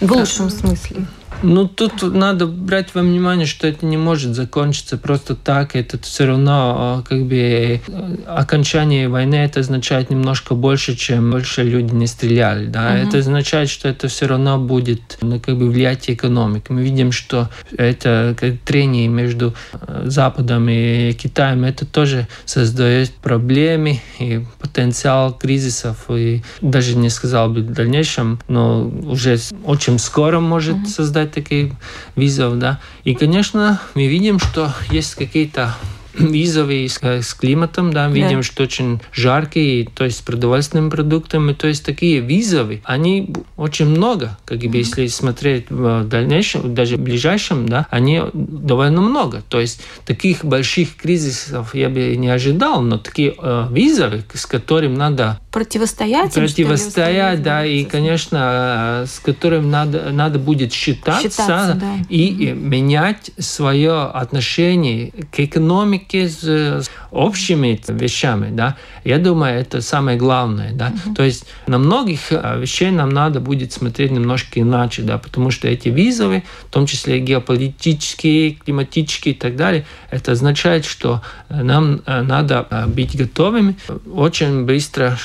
В 0.00 0.12
лучшем 0.12 0.50
смысле. 0.50 1.06
Ну, 1.42 1.68
тут 1.68 2.02
надо 2.02 2.46
брать 2.46 2.94
во 2.94 3.02
внимание, 3.02 3.46
что 3.46 3.66
это 3.66 3.84
не 3.84 3.96
может 3.96 4.34
закончиться 4.34 4.96
просто 4.96 5.34
так. 5.34 5.76
Это 5.76 5.98
все 6.00 6.26
равно 6.26 6.76
а, 6.76 7.02
как 7.02 7.26
бы 7.26 7.80
окончание 8.26 9.08
войны 9.08 9.36
это 9.36 9.60
означает 9.60 10.10
немножко 10.10 10.54
больше, 10.54 10.96
чем 10.96 11.30
больше 11.30 11.62
люди 11.62 11.92
не 11.92 12.06
стреляли. 12.06 12.66
Да? 12.66 12.88
Угу. 12.88 13.08
Это 13.08 13.18
означает, 13.18 13.68
что 13.68 13.88
это 13.88 14.08
все 14.08 14.26
равно 14.26 14.58
будет 14.58 15.18
ну, 15.20 15.40
как 15.40 15.58
бы 15.58 15.68
влиять 15.68 16.08
экономику. 16.08 16.72
Мы 16.72 16.82
видим, 16.82 17.12
что 17.12 17.50
это 17.76 18.34
как, 18.38 18.58
трение 18.64 19.08
между 19.08 19.54
э, 19.72 20.04
Западом 20.06 20.68
и 20.68 21.12
Китаем 21.12 21.64
это 21.64 21.86
тоже 21.86 22.26
создает 22.44 23.10
проблемы 23.10 24.00
и 24.18 24.44
потенциал 24.60 25.32
кризисов. 25.32 26.06
И 26.10 26.42
даже 26.60 26.96
не 26.96 27.10
сказал 27.10 27.50
бы 27.50 27.60
в 27.60 27.72
дальнейшем, 27.72 28.40
но 28.48 28.88
уже 28.88 29.38
очень 29.64 29.98
скоро 29.98 30.40
может 30.40 30.76
угу. 30.76 30.86
создать 30.86 31.33
таких 31.34 31.72
визов, 32.16 32.58
да. 32.58 32.80
И, 33.04 33.14
конечно, 33.14 33.80
мы 33.94 34.06
видим, 34.06 34.38
что 34.38 34.72
есть 34.90 35.14
какие-то 35.14 35.74
визовые 36.14 36.88
с, 36.88 37.02
с 37.02 37.34
климатом, 37.34 37.92
да, 37.92 38.08
видим, 38.08 38.38
да. 38.38 38.42
что 38.42 38.62
очень 38.62 39.00
жаркие, 39.12 39.86
то 39.86 40.04
есть 40.04 40.18
с 40.18 40.22
продовольственными 40.22 40.90
продуктами, 40.90 41.52
то 41.52 41.66
есть 41.66 41.84
такие 41.84 42.20
визовые, 42.20 42.80
они 42.84 43.32
очень 43.56 43.86
много, 43.86 44.38
как 44.44 44.58
бы, 44.58 44.66
mm-hmm. 44.66 44.78
если 44.78 45.06
смотреть 45.08 45.70
в 45.70 46.04
дальнейшем, 46.04 46.74
даже 46.74 46.96
в 46.96 47.00
ближайшем, 47.00 47.68
да, 47.68 47.86
они 47.90 48.22
довольно 48.32 49.00
много, 49.00 49.42
то 49.48 49.60
есть 49.60 49.82
таких 50.06 50.44
больших 50.44 50.96
кризисов 50.96 51.74
я 51.74 51.88
бы 51.88 52.16
не 52.16 52.28
ожидал, 52.28 52.80
но 52.82 52.98
такие 52.98 53.34
э, 53.36 53.66
визовые, 53.70 54.24
с 54.32 54.46
которыми 54.46 54.96
надо 54.96 55.40
противостоять, 55.54 56.34
противостоять, 56.34 57.40
да, 57.40 57.64
и, 57.64 57.84
конечно, 57.84 59.04
э, 59.04 59.06
с 59.06 59.20
которым 59.20 59.70
надо 59.70 60.10
надо 60.10 60.40
будет 60.40 60.72
считаться, 60.72 61.30
считаться 61.30 61.74
да. 61.80 61.94
и 62.08 62.32
mm-hmm. 62.32 62.54
менять 62.54 63.30
свое 63.38 64.02
отношение 64.06 65.12
к 65.30 65.38
экономике 65.38 66.28
с 66.28 66.90
общими 67.12 67.80
вещами, 67.86 68.50
да, 68.50 68.76
я 69.04 69.18
думаю, 69.18 69.60
это 69.60 69.80
самое 69.80 70.16
главное, 70.16 70.72
да. 70.72 70.90
Mm-hmm. 70.90 71.14
То 71.14 71.22
есть 71.22 71.46
на 71.66 71.78
многих 71.78 72.32
э, 72.32 72.60
вещей 72.60 72.90
нам 72.90 73.10
надо 73.10 73.40
будет 73.40 73.72
смотреть 73.72 74.10
немножко 74.10 74.60
иначе, 74.60 75.02
да, 75.02 75.18
потому 75.18 75.50
что 75.50 75.68
эти 75.68 75.88
визовые, 75.88 76.44
в 76.68 76.70
том 76.70 76.86
числе 76.86 77.20
геополитические, 77.20 78.52
климатические 78.52 79.34
и 79.34 79.38
так 79.38 79.56
далее, 79.56 79.84
это 80.10 80.32
означает, 80.32 80.84
что 80.84 81.22
э, 81.48 81.62
нам 81.62 82.00
э, 82.06 82.22
надо 82.22 82.66
быть 82.88 83.16
готовыми 83.16 83.76
очень 84.10 84.64
быстро 84.64 85.18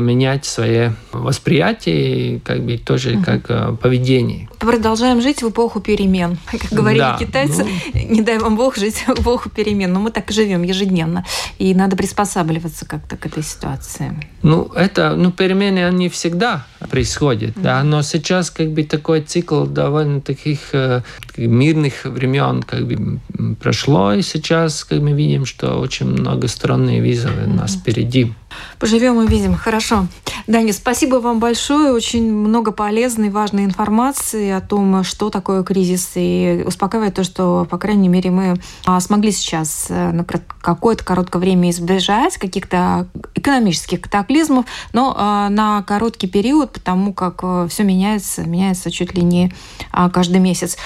менять 0.00 0.44
свое 0.44 0.94
восприятие 1.12 2.36
и 2.36 2.38
как 2.40 2.64
бы 2.64 2.78
тоже 2.78 3.14
mm-hmm. 3.14 3.24
как 3.24 3.80
поведение. 3.80 4.48
Продолжаем 4.58 5.20
жить 5.20 5.42
в 5.42 5.50
эпоху 5.50 5.80
перемен. 5.80 6.38
Как 6.50 6.72
говорили 6.72 7.00
да, 7.00 7.16
китайцы, 7.18 7.64
ну... 7.64 8.00
не 8.14 8.22
дай 8.22 8.38
вам 8.38 8.56
Бог 8.56 8.76
жить 8.76 9.04
в 9.06 9.10
эпоху 9.10 9.50
перемен. 9.50 9.92
Но 9.92 10.00
мы 10.00 10.10
так 10.10 10.30
живем 10.30 10.62
ежедневно. 10.62 11.24
И 11.58 11.74
надо 11.74 11.96
приспосабливаться 11.96 12.86
как-то 12.86 13.16
к 13.16 13.25
этой 13.26 13.42
ситуации. 13.42 14.12
Ну, 14.42 14.70
это, 14.74 15.14
ну, 15.16 15.30
перемены, 15.32 15.84
они 15.84 16.08
всегда 16.08 16.66
происходят, 16.90 17.56
mm-hmm. 17.56 17.62
да, 17.62 17.82
но 17.82 18.02
сейчас 18.02 18.50
как 18.50 18.70
бы 18.70 18.84
такой 18.84 19.20
цикл 19.22 19.64
довольно 19.64 20.20
таких 20.20 20.72
э, 20.72 21.02
мирных 21.36 22.04
времен 22.04 22.62
как 22.62 22.86
бы 22.86 23.18
прошло, 23.60 24.12
и 24.12 24.22
сейчас 24.22 24.84
как 24.84 25.00
мы 25.00 25.12
видим, 25.12 25.46
что 25.46 25.80
очень 25.80 26.06
многостранные 26.06 27.00
визы 27.00 27.28
mm-hmm. 27.28 27.52
у 27.52 27.54
нас 27.54 27.74
впереди. 27.74 28.32
Поживем 28.78 29.20
и 29.22 29.26
видим. 29.26 29.54
Хорошо. 29.54 30.06
Даня, 30.46 30.72
спасибо 30.72 31.16
вам 31.16 31.40
большое. 31.40 31.92
Очень 31.92 32.32
много 32.32 32.70
полезной, 32.70 33.30
важной 33.30 33.64
информации 33.64 34.50
о 34.50 34.60
том, 34.60 35.02
что 35.02 35.30
такое 35.30 35.62
кризис. 35.64 36.12
И 36.14 36.62
успокаивает 36.66 37.14
то, 37.14 37.24
что, 37.24 37.66
по 37.68 37.78
крайней 37.78 38.08
мере, 38.08 38.30
мы 38.30 38.60
а, 38.84 39.00
смогли 39.00 39.32
сейчас 39.32 39.86
э, 39.88 40.12
на 40.12 40.24
какое-то 40.24 41.04
короткое 41.04 41.38
время 41.38 41.70
избежать 41.70 42.36
каких-то 42.36 43.08
экономических 43.34 44.02
катаклизмов, 44.02 44.66
но 44.92 45.14
а, 45.16 45.48
на 45.48 45.82
короткий 45.82 46.28
период, 46.28 46.72
потому 46.72 47.12
как 47.12 47.40
э, 47.42 47.66
все 47.68 47.82
меняется, 47.82 48.42
меняется 48.42 48.90
чуть 48.90 49.14
ли 49.14 49.22
не 49.22 49.52
а, 49.90 50.10
каждый 50.10 50.38
месяц. 50.40 50.76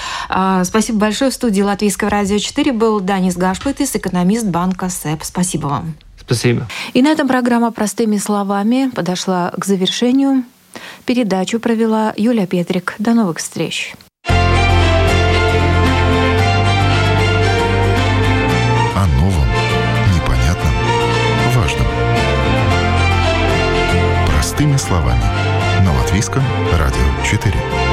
Спасибо 0.65 0.99
большое. 0.99 1.31
В 1.31 1.35
студии 1.35 1.63
Латвийского 1.63 2.11
радио 2.11 2.39
4 2.39 2.73
был 2.73 3.01
Данис 3.01 3.37
Гашпытис, 3.37 3.97
экономист 3.97 4.47
банка 4.47 4.89
СЭП. 4.89 5.23
Спасибо 5.25 5.67
вам. 5.67 5.95
Спасибо. 6.31 6.69
И 6.93 7.03
на 7.03 7.09
этом 7.09 7.27
программа 7.27 7.73
«Простыми 7.73 8.17
словами» 8.17 8.89
подошла 8.95 9.51
к 9.59 9.65
завершению. 9.65 10.45
Передачу 11.05 11.59
провела 11.59 12.15
Юлия 12.17 12.47
Петрик. 12.47 12.95
До 13.01 13.15
новых 13.15 13.39
встреч. 13.39 13.97
О 14.29 14.37
новом, 19.19 19.49
непонятном, 20.15 20.73
важном. 21.57 21.87
Простыми 24.29 24.77
словами. 24.77 25.25
На 25.85 25.93
Латвийском 25.99 26.45
радио 26.79 27.25
4. 27.29 27.90